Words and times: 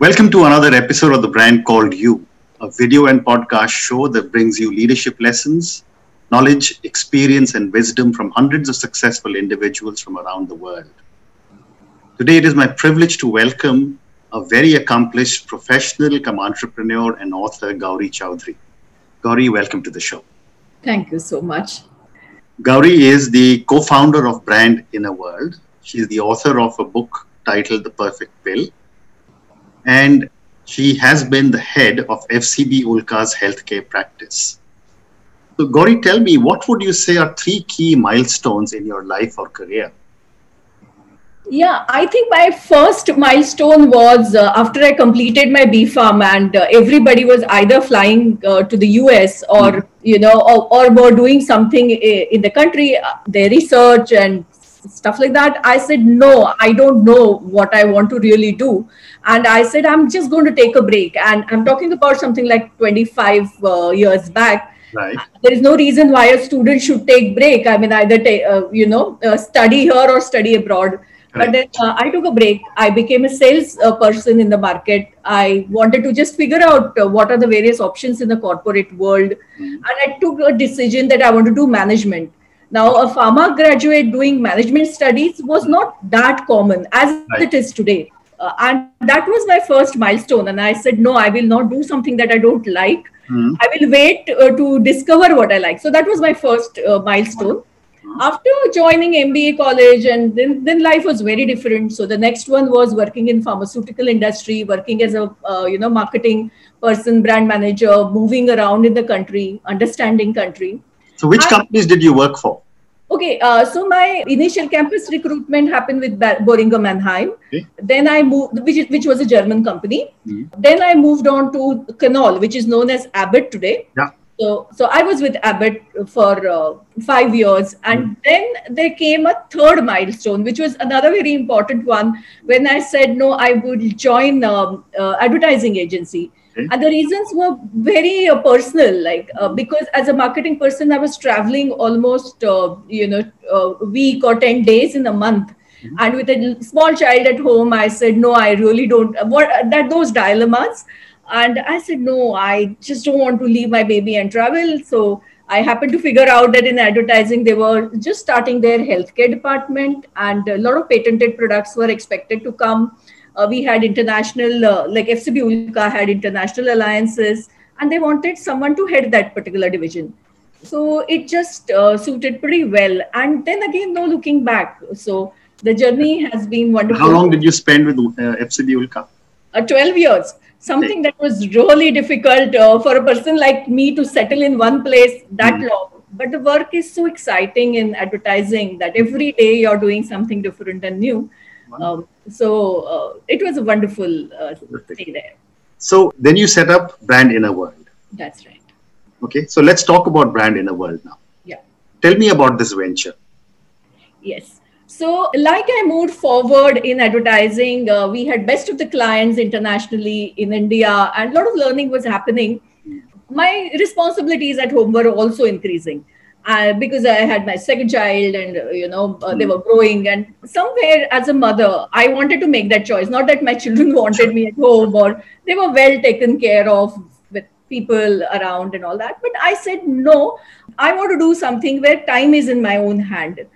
Welcome 0.00 0.30
to 0.30 0.44
another 0.44 0.72
episode 0.74 1.12
of 1.12 1.22
the 1.22 1.28
brand 1.28 1.64
called 1.64 1.92
You, 1.92 2.24
a 2.60 2.70
video 2.70 3.06
and 3.06 3.24
podcast 3.24 3.70
show 3.70 4.06
that 4.06 4.30
brings 4.30 4.56
you 4.56 4.70
leadership 4.70 5.16
lessons, 5.18 5.82
knowledge, 6.30 6.78
experience, 6.84 7.56
and 7.56 7.72
wisdom 7.72 8.12
from 8.12 8.30
hundreds 8.30 8.68
of 8.68 8.76
successful 8.76 9.34
individuals 9.34 10.00
from 10.00 10.16
around 10.16 10.48
the 10.48 10.54
world. 10.54 10.88
Today, 12.16 12.36
it 12.36 12.44
is 12.44 12.54
my 12.54 12.68
privilege 12.68 13.18
to 13.18 13.26
welcome 13.26 13.98
a 14.32 14.44
very 14.44 14.74
accomplished 14.74 15.48
professional, 15.48 16.20
come 16.20 16.38
entrepreneur, 16.38 17.16
and 17.16 17.34
author, 17.34 17.72
Gauri 17.74 18.08
Chaudhari. 18.08 18.54
Gauri, 19.20 19.48
welcome 19.48 19.82
to 19.82 19.90
the 19.90 19.98
show. 19.98 20.22
Thank 20.84 21.10
you 21.10 21.18
so 21.18 21.42
much. 21.42 21.80
Gauri 22.62 23.02
is 23.02 23.32
the 23.32 23.64
co 23.64 23.82
founder 23.82 24.28
of 24.28 24.44
Brand 24.44 24.84
Inner 24.92 25.10
World. 25.12 25.58
She 25.82 25.98
is 25.98 26.06
the 26.06 26.20
author 26.20 26.60
of 26.60 26.78
a 26.78 26.84
book 26.84 27.26
titled 27.44 27.82
The 27.82 27.90
Perfect 27.90 28.32
Pill 28.44 28.68
and 29.88 30.28
she 30.66 30.94
has 30.98 31.24
been 31.24 31.50
the 31.50 31.58
head 31.58 32.00
of 32.00 32.28
FCB 32.28 32.84
Ulka's 32.84 33.34
healthcare 33.34 33.88
practice. 33.88 34.60
So, 35.56 35.66
Gauri, 35.66 36.00
tell 36.00 36.20
me, 36.20 36.36
what 36.36 36.68
would 36.68 36.82
you 36.82 36.92
say 36.92 37.16
are 37.16 37.34
three 37.34 37.62
key 37.62 37.96
milestones 37.96 38.74
in 38.74 38.86
your 38.86 39.04
life 39.04 39.38
or 39.38 39.48
career? 39.48 39.90
Yeah, 41.50 41.86
I 41.88 42.04
think 42.04 42.30
my 42.30 42.50
first 42.50 43.16
milestone 43.16 43.90
was 43.90 44.34
uh, 44.34 44.52
after 44.54 44.82
I 44.84 44.92
completed 44.92 45.50
my 45.50 45.64
B 45.64 45.86
Pharm, 45.86 46.22
and 46.22 46.54
uh, 46.54 46.66
everybody 46.70 47.24
was 47.24 47.42
either 47.48 47.80
flying 47.80 48.38
uh, 48.46 48.64
to 48.64 48.76
the 48.76 48.88
US 49.02 49.42
or 49.48 49.70
mm. 49.72 49.86
you 50.02 50.18
know, 50.18 50.38
or, 50.42 50.68
or 50.70 50.90
were 50.90 51.12
doing 51.12 51.40
something 51.40 51.90
in 51.90 52.42
the 52.42 52.50
country, 52.50 52.98
uh, 52.98 53.14
their 53.26 53.48
research 53.48 54.12
and 54.12 54.44
stuff 54.88 55.18
like 55.18 55.32
that 55.32 55.60
i 55.64 55.76
said 55.78 56.00
no 56.00 56.54
i 56.60 56.72
don't 56.72 57.04
know 57.04 57.38
what 57.58 57.74
i 57.74 57.84
want 57.84 58.10
to 58.10 58.18
really 58.20 58.52
do 58.52 58.88
and 59.26 59.46
i 59.46 59.62
said 59.62 59.86
i'm 59.86 60.08
just 60.10 60.30
going 60.30 60.44
to 60.44 60.54
take 60.54 60.76
a 60.76 60.82
break 60.82 61.16
and 61.16 61.44
i'm 61.50 61.64
talking 61.64 61.92
about 61.92 62.18
something 62.18 62.48
like 62.48 62.76
25 62.78 63.64
uh, 63.64 63.90
years 63.90 64.30
back 64.30 64.74
right 64.94 65.18
there 65.42 65.52
is 65.52 65.60
no 65.60 65.76
reason 65.76 66.10
why 66.10 66.26
a 66.26 66.42
student 66.44 66.80
should 66.80 67.06
take 67.06 67.34
break 67.34 67.66
i 67.66 67.76
mean 67.76 67.92
either 67.92 68.18
take 68.18 68.42
uh, 68.44 68.68
you 68.70 68.86
know 68.86 69.18
uh, 69.24 69.36
study 69.36 69.82
here 69.82 70.10
or 70.16 70.20
study 70.20 70.54
abroad 70.54 70.98
Right. 71.34 71.46
But 71.46 71.52
then 71.52 71.68
uh, 71.78 71.94
I 71.96 72.10
took 72.10 72.24
a 72.24 72.30
break. 72.30 72.62
I 72.76 72.88
became 72.88 73.24
a 73.26 73.28
sales 73.28 73.78
uh, 73.78 73.94
person 73.96 74.40
in 74.40 74.48
the 74.48 74.56
market. 74.56 75.08
I 75.24 75.66
wanted 75.68 76.02
to 76.04 76.12
just 76.12 76.36
figure 76.36 76.62
out 76.62 76.98
uh, 76.98 77.06
what 77.06 77.30
are 77.30 77.36
the 77.36 77.46
various 77.46 77.80
options 77.80 78.22
in 78.22 78.28
the 78.28 78.36
corporate 78.36 78.90
world. 78.94 79.32
Mm-hmm. 79.32 79.62
And 79.62 79.84
I 79.84 80.18
took 80.20 80.40
a 80.40 80.52
decision 80.52 81.06
that 81.08 81.20
I 81.20 81.30
want 81.30 81.46
to 81.46 81.54
do 81.54 81.66
management. 81.66 82.32
Now, 82.70 82.94
a 82.96 83.06
pharma 83.14 83.56
graduate 83.56 84.12
doing 84.12 84.42
management 84.42 84.88
studies 84.88 85.40
was 85.42 85.66
not 85.66 85.96
that 86.10 86.46
common 86.46 86.86
as 86.92 87.24
right. 87.30 87.42
it 87.42 87.54
is 87.54 87.72
today. 87.72 88.10
Uh, 88.38 88.52
and 88.60 88.90
that 89.00 89.26
was 89.26 89.46
my 89.46 89.60
first 89.66 89.96
milestone. 89.96 90.48
And 90.48 90.60
I 90.60 90.72
said, 90.72 90.98
no, 90.98 91.14
I 91.14 91.28
will 91.28 91.46
not 91.46 91.70
do 91.70 91.82
something 91.82 92.16
that 92.18 92.30
I 92.30 92.38
don't 92.38 92.66
like. 92.66 93.04
Mm-hmm. 93.30 93.54
I 93.60 93.68
will 93.72 93.90
wait 93.90 94.30
uh, 94.30 94.56
to 94.56 94.78
discover 94.80 95.34
what 95.34 95.52
I 95.52 95.58
like. 95.58 95.80
So 95.80 95.90
that 95.90 96.06
was 96.06 96.20
my 96.20 96.34
first 96.34 96.78
uh, 96.78 97.00
milestone. 97.00 97.62
After 98.20 98.50
joining 98.74 99.12
MBA 99.12 99.58
college, 99.58 100.06
and 100.06 100.34
then, 100.34 100.64
then 100.64 100.82
life 100.82 101.04
was 101.04 101.20
very 101.20 101.44
different. 101.44 101.92
So 101.92 102.06
the 102.06 102.16
next 102.16 102.48
one 102.48 102.70
was 102.70 102.94
working 102.94 103.28
in 103.28 103.42
pharmaceutical 103.42 104.08
industry, 104.08 104.64
working 104.64 105.02
as 105.02 105.14
a 105.14 105.34
uh, 105.48 105.66
you 105.66 105.78
know 105.78 105.90
marketing 105.90 106.50
person, 106.82 107.22
brand 107.22 107.46
manager, 107.46 108.06
moving 108.06 108.48
around 108.48 108.86
in 108.86 108.94
the 108.94 109.02
country, 109.02 109.60
understanding 109.66 110.32
country. 110.32 110.82
So, 111.18 111.28
which 111.28 111.44
I, 111.46 111.50
companies 111.50 111.86
did 111.86 112.02
you 112.02 112.14
work 112.14 112.38
for? 112.38 112.62
Okay, 113.10 113.40
uh, 113.40 113.64
so 113.64 113.86
my 113.88 114.22
initial 114.28 114.68
campus 114.68 115.08
recruitment 115.10 115.70
happened 115.70 116.00
with 116.00 116.18
Boehringer 116.20 116.80
Mannheim. 116.80 117.32
Okay. 117.48 117.66
Then 117.82 118.06
I 118.06 118.22
moved, 118.22 118.58
which, 118.60 118.88
which 118.88 119.06
was 119.06 119.20
a 119.20 119.26
German 119.26 119.64
company. 119.64 120.14
Mm-hmm. 120.26 120.60
Then 120.60 120.82
I 120.82 120.94
moved 120.94 121.26
on 121.26 121.50
to 121.52 122.08
Knoll, 122.08 122.38
which 122.38 122.54
is 122.54 122.66
known 122.66 122.90
as 122.90 123.08
Abbott 123.14 123.50
today. 123.50 123.88
Yeah. 123.96 124.10
So, 124.38 124.68
so 124.72 124.88
I 124.92 125.02
was 125.02 125.20
with 125.20 125.36
Abbott 125.42 125.82
for 126.06 126.48
uh, 126.48 126.74
five 127.04 127.34
years, 127.34 127.74
and 127.82 128.00
mm-hmm. 128.00 128.20
then 128.24 128.76
there 128.76 128.94
came 128.94 129.26
a 129.26 129.42
third 129.50 129.82
milestone, 129.82 130.44
which 130.44 130.60
was 130.60 130.76
another 130.78 131.10
very 131.10 131.32
important 131.32 131.86
one. 131.86 132.22
When 132.44 132.68
I 132.68 132.78
said 132.78 133.16
no, 133.16 133.32
I 133.32 133.52
would 133.52 133.98
join 133.98 134.44
um, 134.44 134.84
uh, 134.96 135.16
advertising 135.18 135.76
agency 135.76 136.30
and 136.58 136.82
the 136.82 136.88
reasons 136.88 137.28
were 137.34 137.56
very 137.74 138.28
uh, 138.28 138.40
personal 138.42 139.02
like 139.02 139.30
uh, 139.40 139.48
because 139.48 139.86
as 139.94 140.08
a 140.08 140.12
marketing 140.12 140.58
person 140.58 140.92
i 140.92 140.98
was 140.98 141.16
traveling 141.16 141.70
almost 141.72 142.44
uh, 142.44 142.76
you 142.88 143.06
know 143.06 143.22
a 143.50 143.54
uh, 143.54 143.84
week 143.98 144.24
or 144.24 144.34
10 144.40 144.62
days 144.62 144.94
in 144.94 145.06
a 145.06 145.12
month. 145.12 145.54
Mm-hmm. 145.78 145.96
and 146.00 146.14
with 146.16 146.30
a 146.30 146.60
small 146.60 146.92
child 147.00 147.28
at 147.30 147.38
home 147.38 147.72
i 147.72 147.86
said 147.86 148.16
no 148.22 148.32
i 148.32 148.50
really 148.60 148.86
don't 148.88 149.14
what 149.34 149.52
that 149.70 149.88
those 149.90 150.10
dilemmas. 150.10 150.84
And 151.30 151.60
i 151.72 151.78
said 151.78 152.00
no 152.00 152.34
i 152.34 152.76
just 152.80 153.04
don't 153.04 153.20
want 153.20 153.38
to 153.42 153.44
leave 153.44 153.70
my 153.70 153.84
baby 153.84 154.16
and 154.16 154.32
travel. 154.32 154.80
So 154.84 155.22
i 155.48 155.62
happened 155.68 155.92
to 155.92 156.00
figure 156.00 156.26
out 156.36 156.52
that 156.54 156.66
in 156.70 156.80
advertising 156.80 157.44
they 157.44 157.54
were 157.54 157.90
just 158.06 158.18
starting 158.26 158.60
their 158.60 158.80
healthcare 158.80 159.30
department 159.30 160.06
and 160.16 160.48
a 160.48 160.58
lot 160.58 160.78
of 160.80 160.88
patented 160.88 161.38
products 161.38 161.76
were 161.76 161.90
expected 161.96 162.42
to 162.42 162.52
come. 162.64 162.90
uh, 162.90 163.07
we 163.46 163.62
had 163.62 163.84
international, 163.84 164.64
uh, 164.64 164.88
like 164.88 165.06
FCB 165.06 165.42
Ulka 165.42 165.90
had 165.90 166.08
international 166.08 166.74
alliances, 166.74 167.48
and 167.80 167.92
they 167.92 167.98
wanted 167.98 168.38
someone 168.38 168.74
to 168.76 168.86
head 168.86 169.10
that 169.12 169.34
particular 169.34 169.70
division. 169.70 170.12
So 170.62 171.00
it 171.08 171.28
just 171.28 171.70
uh, 171.70 171.96
suited 171.96 172.40
pretty 172.40 172.64
well. 172.64 173.00
And 173.14 173.44
then 173.44 173.62
again, 173.62 173.94
no 173.94 174.04
looking 174.06 174.44
back. 174.44 174.80
So 174.94 175.34
the 175.62 175.74
journey 175.74 176.24
has 176.24 176.46
been 176.46 176.72
wonderful. 176.72 177.06
How 177.06 177.12
long 177.12 177.30
did 177.30 177.42
you 177.42 177.52
spend 177.52 177.86
with 177.86 177.98
uh, 177.98 178.36
FCB 178.44 178.86
Ulka? 178.86 179.06
Uh, 179.54 179.60
12 179.60 179.96
years. 179.96 180.34
Something 180.58 181.02
that 181.02 181.16
was 181.20 181.46
really 181.54 181.92
difficult 181.92 182.54
uh, 182.56 182.80
for 182.80 182.96
a 182.96 183.04
person 183.04 183.36
like 183.36 183.68
me 183.68 183.94
to 183.94 184.04
settle 184.04 184.42
in 184.42 184.58
one 184.58 184.82
place 184.82 185.22
that 185.30 185.54
mm. 185.54 185.70
long 185.70 185.98
but 186.12 186.30
the 186.30 186.38
work 186.38 186.72
is 186.72 186.92
so 186.92 187.06
exciting 187.06 187.74
in 187.74 187.94
advertising 187.94 188.78
that 188.78 188.96
every 188.96 189.32
day 189.32 189.54
you're 189.58 189.76
doing 189.76 190.02
something 190.02 190.40
different 190.40 190.84
and 190.84 190.98
new 190.98 191.30
um, 191.80 192.08
so 192.30 192.80
uh, 192.82 193.20
it 193.28 193.42
was 193.42 193.56
a 193.56 193.62
wonderful 193.62 194.32
uh, 194.34 194.54
stay 194.92 195.12
there. 195.12 195.34
So 195.78 196.12
then 196.18 196.36
you 196.36 196.46
set 196.46 196.70
up 196.70 197.00
Brand 197.02 197.32
Inner 197.32 197.52
World. 197.52 197.90
That's 198.12 198.46
right. 198.46 198.60
Okay, 199.22 199.46
so 199.46 199.60
let's 199.60 199.82
talk 199.82 200.06
about 200.06 200.32
Brand 200.32 200.56
Inner 200.56 200.74
World 200.74 201.04
now. 201.04 201.18
Yeah. 201.44 201.60
Tell 202.02 202.16
me 202.16 202.30
about 202.30 202.58
this 202.58 202.72
venture. 202.72 203.14
Yes. 204.22 204.60
So, 204.86 205.30
like 205.34 205.66
I 205.68 205.84
moved 205.86 206.14
forward 206.14 206.78
in 206.78 206.98
advertising, 206.98 207.90
uh, 207.90 208.08
we 208.08 208.24
had 208.24 208.46
best 208.46 208.68
of 208.68 208.78
the 208.78 208.86
clients 208.86 209.38
internationally 209.38 210.34
in 210.38 210.52
India, 210.52 211.12
and 211.14 211.30
a 211.30 211.34
lot 211.34 211.46
of 211.46 211.54
learning 211.54 211.90
was 211.90 212.04
happening. 212.04 212.60
My 213.30 213.70
responsibilities 213.78 214.58
at 214.58 214.72
home 214.72 214.92
were 214.92 215.08
also 215.10 215.44
increasing 215.44 216.04
because 216.78 217.04
I 217.04 217.26
had 217.30 217.44
my 217.44 217.56
second 217.56 217.90
child 217.90 218.34
and 218.34 218.56
uh, 218.56 218.70
you 218.70 218.88
know 218.88 219.18
uh, 219.22 219.34
they 219.34 219.44
hmm. 219.44 219.50
were 219.50 219.58
growing 219.58 220.08
and 220.08 220.26
somewhere 220.46 221.06
as 221.10 221.28
a 221.28 221.34
mother 221.34 221.86
I 221.92 222.08
wanted 222.08 222.40
to 222.40 222.46
make 222.46 222.70
that 222.70 222.86
choice 222.86 223.08
not 223.08 223.26
that 223.26 223.42
my 223.42 223.54
children 223.54 223.94
wanted 224.02 224.34
me 224.34 224.46
at 224.46 224.54
home 224.54 224.94
or 224.94 225.22
they 225.46 225.54
were 225.54 225.70
well 225.70 226.00
taken 226.00 226.40
care 226.40 226.68
of 226.68 226.96
with 227.30 227.44
people 227.68 228.22
around 228.22 228.74
and 228.74 228.84
all 228.84 228.96
that 228.96 229.20
but 229.20 229.32
I 229.42 229.54
said 229.54 229.86
no 229.86 230.38
I 230.78 230.94
want 230.94 231.10
to 231.10 231.18
do 231.18 231.34
something 231.34 231.82
where 231.82 232.00
time 232.06 232.32
is 232.32 232.48
in 232.48 232.62
my 232.62 232.76
own 232.76 232.98
hand 232.98 233.46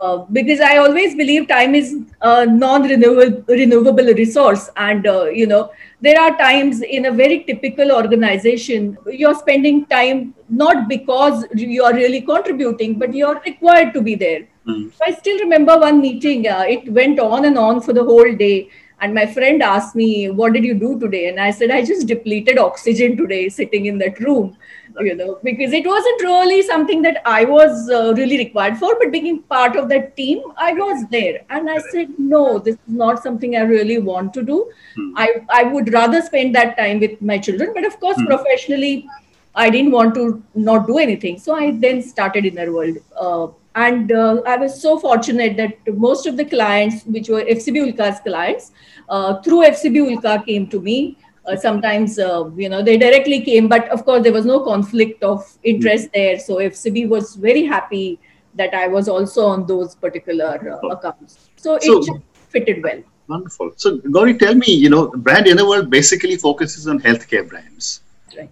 uh, 0.00 0.18
because 0.32 0.60
I 0.60 0.78
always 0.78 1.14
believe 1.14 1.46
time 1.48 1.74
is 1.74 1.94
a 2.22 2.46
non-renewable 2.46 3.44
renewable 3.48 4.12
resource, 4.20 4.70
and 4.76 5.06
uh, 5.06 5.24
you 5.24 5.46
know 5.46 5.72
there 6.00 6.20
are 6.20 6.36
times 6.38 6.80
in 6.80 7.06
a 7.06 7.12
very 7.12 7.44
typical 7.44 7.92
organization 7.92 8.96
you're 9.06 9.34
spending 9.34 9.84
time 9.86 10.34
not 10.48 10.88
because 10.88 11.44
you 11.54 11.84
are 11.84 11.92
really 11.94 12.22
contributing, 12.22 12.98
but 12.98 13.14
you're 13.14 13.40
required 13.40 13.92
to 13.94 14.00
be 14.00 14.14
there. 14.14 14.48
Mm. 14.66 14.90
So 14.92 15.04
I 15.06 15.12
still 15.12 15.38
remember 15.40 15.78
one 15.78 16.00
meeting. 16.00 16.48
Uh, 16.48 16.64
it 16.66 16.90
went 16.92 17.20
on 17.20 17.44
and 17.44 17.58
on 17.58 17.82
for 17.82 17.92
the 17.92 18.04
whole 18.04 18.34
day, 18.34 18.70
and 19.00 19.14
my 19.14 19.26
friend 19.26 19.62
asked 19.62 19.94
me, 19.94 20.30
"What 20.30 20.54
did 20.54 20.64
you 20.64 20.74
do 20.74 20.98
today?" 20.98 21.28
And 21.28 21.38
I 21.38 21.50
said, 21.50 21.70
"I 21.70 21.84
just 21.84 22.06
depleted 22.06 22.58
oxygen 22.58 23.16
today, 23.16 23.48
sitting 23.48 23.86
in 23.86 23.98
that 23.98 24.20
room." 24.20 24.56
You 25.00 25.14
know, 25.14 25.38
because 25.42 25.72
it 25.72 25.86
wasn't 25.86 26.22
really 26.22 26.62
something 26.62 27.02
that 27.02 27.22
I 27.24 27.44
was 27.44 27.90
uh, 27.90 28.14
really 28.16 28.38
required 28.38 28.78
for, 28.78 28.96
but 28.98 29.12
being 29.12 29.42
part 29.42 29.76
of 29.76 29.88
that 29.88 30.16
team, 30.16 30.42
I 30.56 30.72
was 30.72 31.04
there. 31.10 31.40
And 31.50 31.70
I 31.70 31.78
said, 31.90 32.08
no, 32.18 32.58
this 32.58 32.74
is 32.74 32.80
not 32.88 33.22
something 33.22 33.56
I 33.56 33.62
really 33.62 33.98
want 33.98 34.34
to 34.34 34.42
do. 34.42 34.70
Hmm. 34.96 35.12
I, 35.16 35.28
I 35.48 35.62
would 35.64 35.92
rather 35.92 36.22
spend 36.22 36.54
that 36.54 36.76
time 36.76 37.00
with 37.00 37.20
my 37.20 37.38
children. 37.38 37.72
But 37.74 37.84
of 37.84 37.98
course, 38.00 38.16
hmm. 38.16 38.26
professionally, 38.26 39.08
I 39.54 39.70
didn't 39.70 39.92
want 39.92 40.14
to 40.14 40.42
not 40.54 40.86
do 40.86 40.98
anything. 40.98 41.38
So 41.38 41.54
I 41.54 41.72
then 41.72 42.02
started 42.02 42.46
Inner 42.46 42.72
World. 42.72 42.98
Uh, 43.18 43.48
and 43.74 44.10
uh, 44.10 44.42
I 44.46 44.56
was 44.56 44.80
so 44.80 44.98
fortunate 44.98 45.56
that 45.56 45.96
most 45.96 46.26
of 46.26 46.36
the 46.36 46.44
clients, 46.44 47.04
which 47.04 47.28
were 47.28 47.42
FCB 47.42 47.92
Ulka's 47.92 48.20
clients, 48.20 48.72
uh, 49.08 49.40
through 49.42 49.62
FCB 49.62 50.16
Ulka 50.16 50.44
came 50.44 50.66
to 50.68 50.80
me 50.80 51.16
uh, 51.50 51.56
sometimes 51.56 52.18
uh, 52.18 52.48
you 52.56 52.68
know 52.68 52.82
they 52.82 52.96
directly 52.96 53.40
came 53.42 53.68
but 53.68 53.88
of 53.88 54.04
course 54.04 54.22
there 54.22 54.32
was 54.32 54.46
no 54.46 54.60
conflict 54.60 55.22
of 55.22 55.46
interest 55.62 56.06
mm-hmm. 56.06 56.20
there 56.20 56.38
so 56.38 56.56
fcb 56.56 57.08
was 57.08 57.34
very 57.34 57.64
happy 57.64 58.18
that 58.54 58.74
i 58.74 58.86
was 58.88 59.08
also 59.08 59.46
on 59.46 59.66
those 59.66 59.94
particular 59.94 60.52
uh, 60.74 60.88
accounts 60.88 61.48
so, 61.56 61.78
so 61.78 61.98
it 61.98 62.22
fitted 62.48 62.82
well 62.82 63.02
Wonderful. 63.30 63.70
So, 63.76 63.98
Gauri, 63.98 64.36
tell 64.36 64.56
me, 64.56 64.72
you 64.74 64.90
know, 64.90 65.06
Brand 65.06 65.46
Innerworld 65.46 65.88
basically 65.88 66.36
focuses 66.36 66.88
on 66.88 66.98
healthcare 66.98 67.48
brands. 67.48 68.00
Right. 68.36 68.50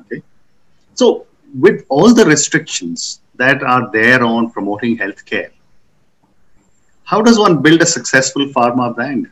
Okay. 0.00 0.22
So, 0.92 1.26
with 1.58 1.86
all 1.88 2.12
the 2.12 2.26
restrictions 2.26 3.22
that 3.36 3.62
are 3.62 3.90
there 3.90 4.22
on 4.22 4.50
promoting 4.50 4.98
healthcare, 4.98 5.50
how 7.04 7.22
does 7.22 7.38
one 7.38 7.62
build 7.62 7.80
a 7.80 7.86
successful 7.86 8.44
pharma 8.48 8.94
brand? 8.94 9.30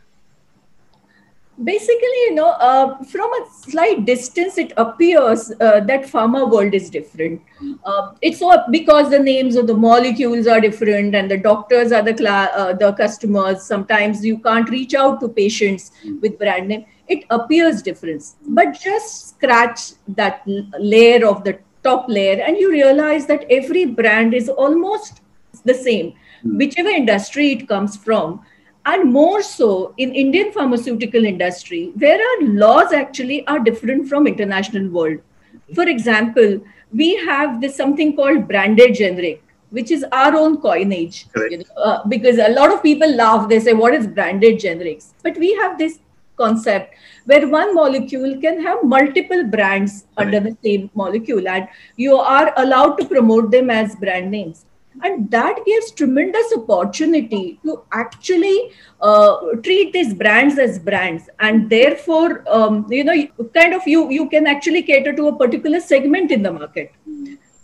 Basically 1.65 2.21
you 2.27 2.35
know 2.35 2.51
uh, 2.51 3.03
from 3.05 3.33
a 3.33 3.47
slight 3.51 4.05
distance 4.05 4.59
it 4.59 4.73
appears 4.77 5.53
uh, 5.61 5.81
that 5.81 6.03
pharma 6.05 6.51
world 6.51 6.75
is 6.75 6.91
different. 6.91 7.41
Uh, 7.85 8.13
it's 8.21 8.43
because 8.71 9.11
the 9.11 9.19
names 9.19 9.57
of 9.57 9.67
the 9.67 9.75
molecules 9.75 10.47
are 10.47 10.61
different 10.61 11.15
and 11.15 11.31
the 11.31 11.39
doctors 11.39 11.93
are 11.93 12.03
the 12.03 12.13
cla- 12.15 12.51
uh, 12.55 12.73
the 12.75 12.93
customers. 12.93 13.63
Sometimes 13.63 14.25
you 14.25 14.39
can't 14.39 14.69
reach 14.69 14.95
out 14.95 15.21
to 15.21 15.29
patients 15.29 15.93
with 16.21 16.39
brand 16.39 16.69
name. 16.69 16.85
It 17.09 17.25
appears 17.31 17.83
different. 17.83 18.23
But 18.49 18.79
just 18.79 19.31
scratch 19.31 19.93
that 20.09 20.43
layer 20.79 21.27
of 21.27 21.45
the 21.45 21.59
top 21.83 22.07
layer 22.09 22.43
and 22.43 22.57
you 22.59 22.71
realize 22.71 23.27
that 23.27 23.45
every 23.49 23.87
brand 23.87 24.35
is 24.35 24.49
almost 24.49 25.21
the 25.65 25.75
same. 25.75 26.15
Hmm. 26.43 26.59
whichever 26.59 26.91
industry 26.91 27.53
it 27.53 27.69
comes 27.69 27.97
from 27.97 28.41
and 28.93 29.13
more 29.13 29.43
so 29.43 29.69
in 30.05 30.15
indian 30.23 30.53
pharmaceutical 30.57 31.25
industry 31.31 31.81
where 32.05 32.21
our 32.29 32.49
laws 32.65 32.93
actually 32.93 33.47
are 33.47 33.59
different 33.59 34.09
from 34.09 34.27
international 34.27 34.89
world. 34.89 35.19
For 35.75 35.89
example 35.89 36.61
we 36.93 37.17
have 37.27 37.61
this 37.61 37.77
something 37.77 38.15
called 38.17 38.47
branded 38.49 38.95
generic 38.95 39.43
which 39.71 39.91
is 39.91 40.05
our 40.13 40.37
own 40.37 40.59
coinage 40.61 41.27
you 41.51 41.59
know, 41.59 41.65
uh, 41.77 42.07
because 42.07 42.39
a 42.39 42.51
lot 42.51 42.73
of 42.73 42.83
people 42.83 43.15
laugh 43.15 43.49
they 43.49 43.61
say 43.61 43.73
what 43.73 43.95
is 43.95 44.07
branded 44.07 44.61
generics? 44.61 45.13
But 45.23 45.37
we 45.37 45.55
have 45.55 45.79
this 45.79 45.99
concept 46.37 46.95
where 47.25 47.49
one 47.49 47.75
molecule 47.75 48.41
can 48.41 48.63
have 48.63 48.85
multiple 48.85 49.43
brands 49.45 50.05
under 50.17 50.39
the 50.39 50.57
same 50.63 50.91
molecule 50.95 51.49
and 51.49 51.67
you 51.97 52.17
are 52.17 52.53
allowed 52.59 52.97
to 52.97 53.07
promote 53.07 53.51
them 53.51 53.71
as 53.71 53.97
brand 53.97 54.31
names 54.31 54.66
and 55.03 55.31
that 55.31 55.59
gives 55.65 55.91
tremendous 55.91 56.53
opportunity 56.57 57.59
to 57.65 57.83
actually 57.93 58.73
uh, 59.01 59.37
treat 59.63 59.93
these 59.93 60.15
brands 60.15 60.59
as 60.59 60.79
brands. 60.79 61.29
And 61.41 61.69
therefore 61.69 62.45
um, 62.49 62.87
you 62.91 63.05
know 63.05 63.27
kind 63.55 63.75
of 63.75 63.87
you 63.87 64.11
you 64.11 64.29
can 64.29 64.47
actually 64.47 64.83
cater 64.83 65.13
to 65.13 65.29
a 65.29 65.37
particular 65.37 65.81
segment 65.81 66.31
in 66.31 66.43
the 66.43 66.53
market. 66.53 66.93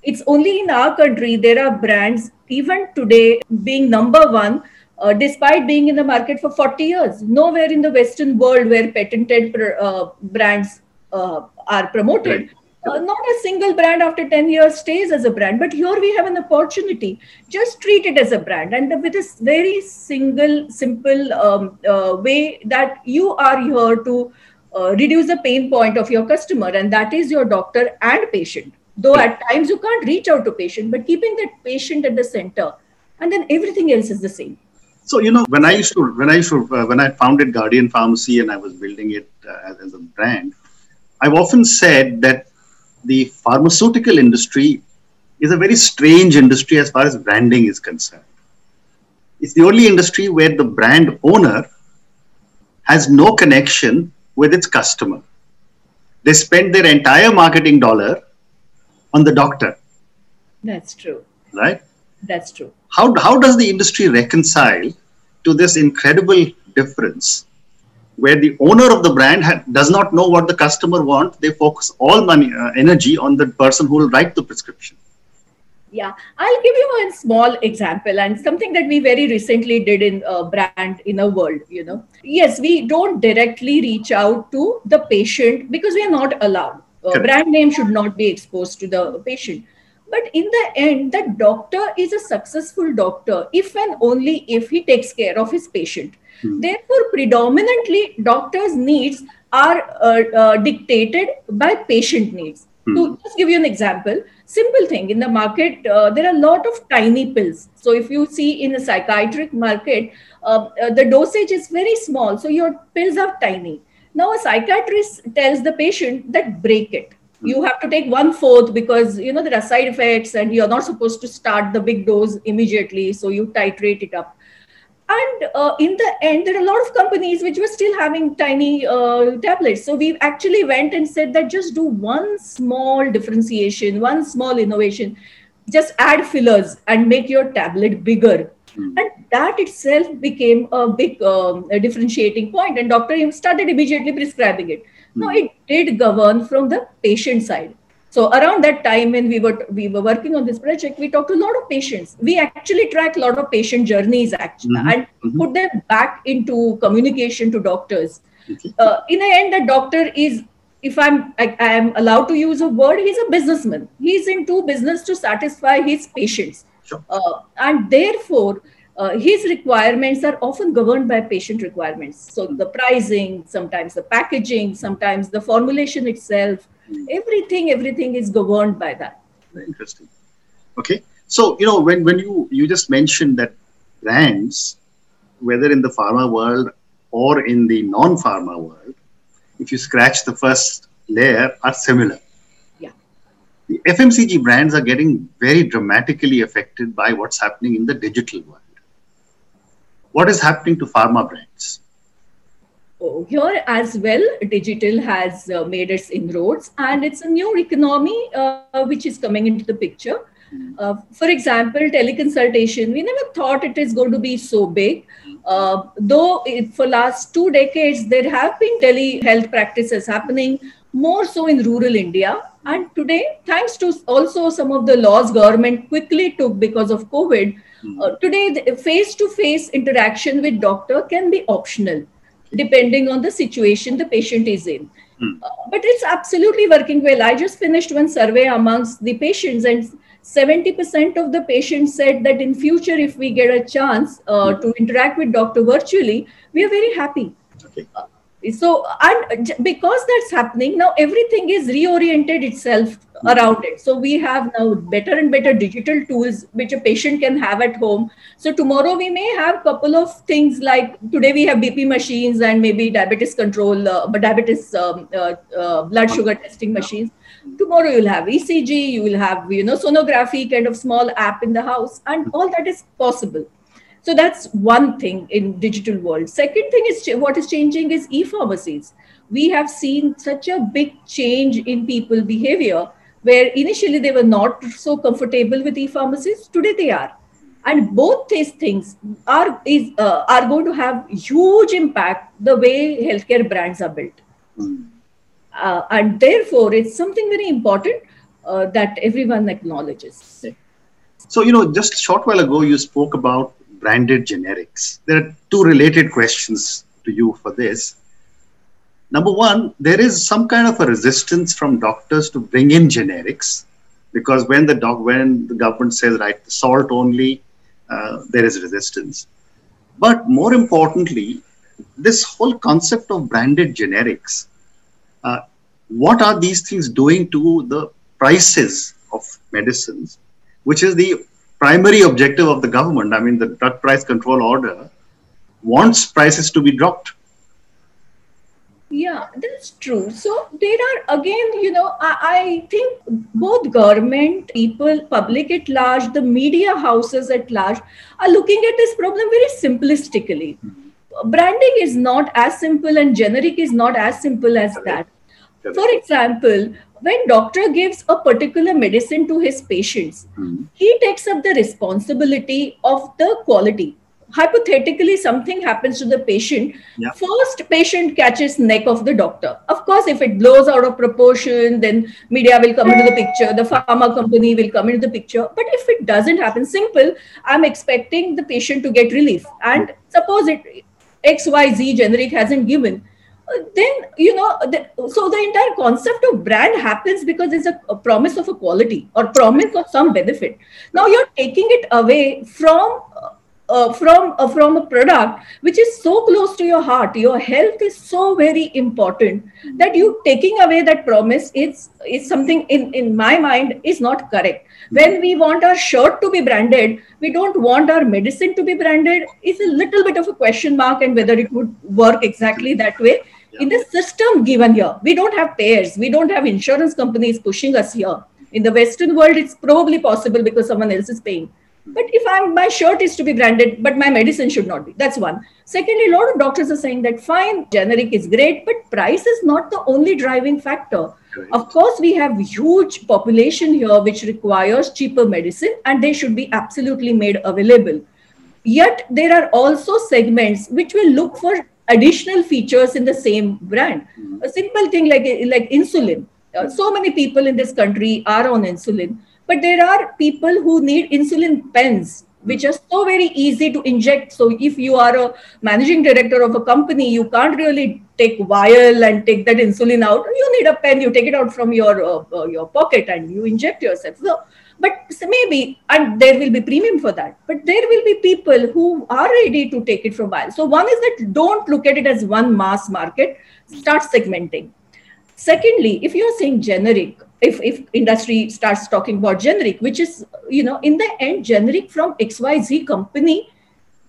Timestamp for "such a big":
280.19-280.95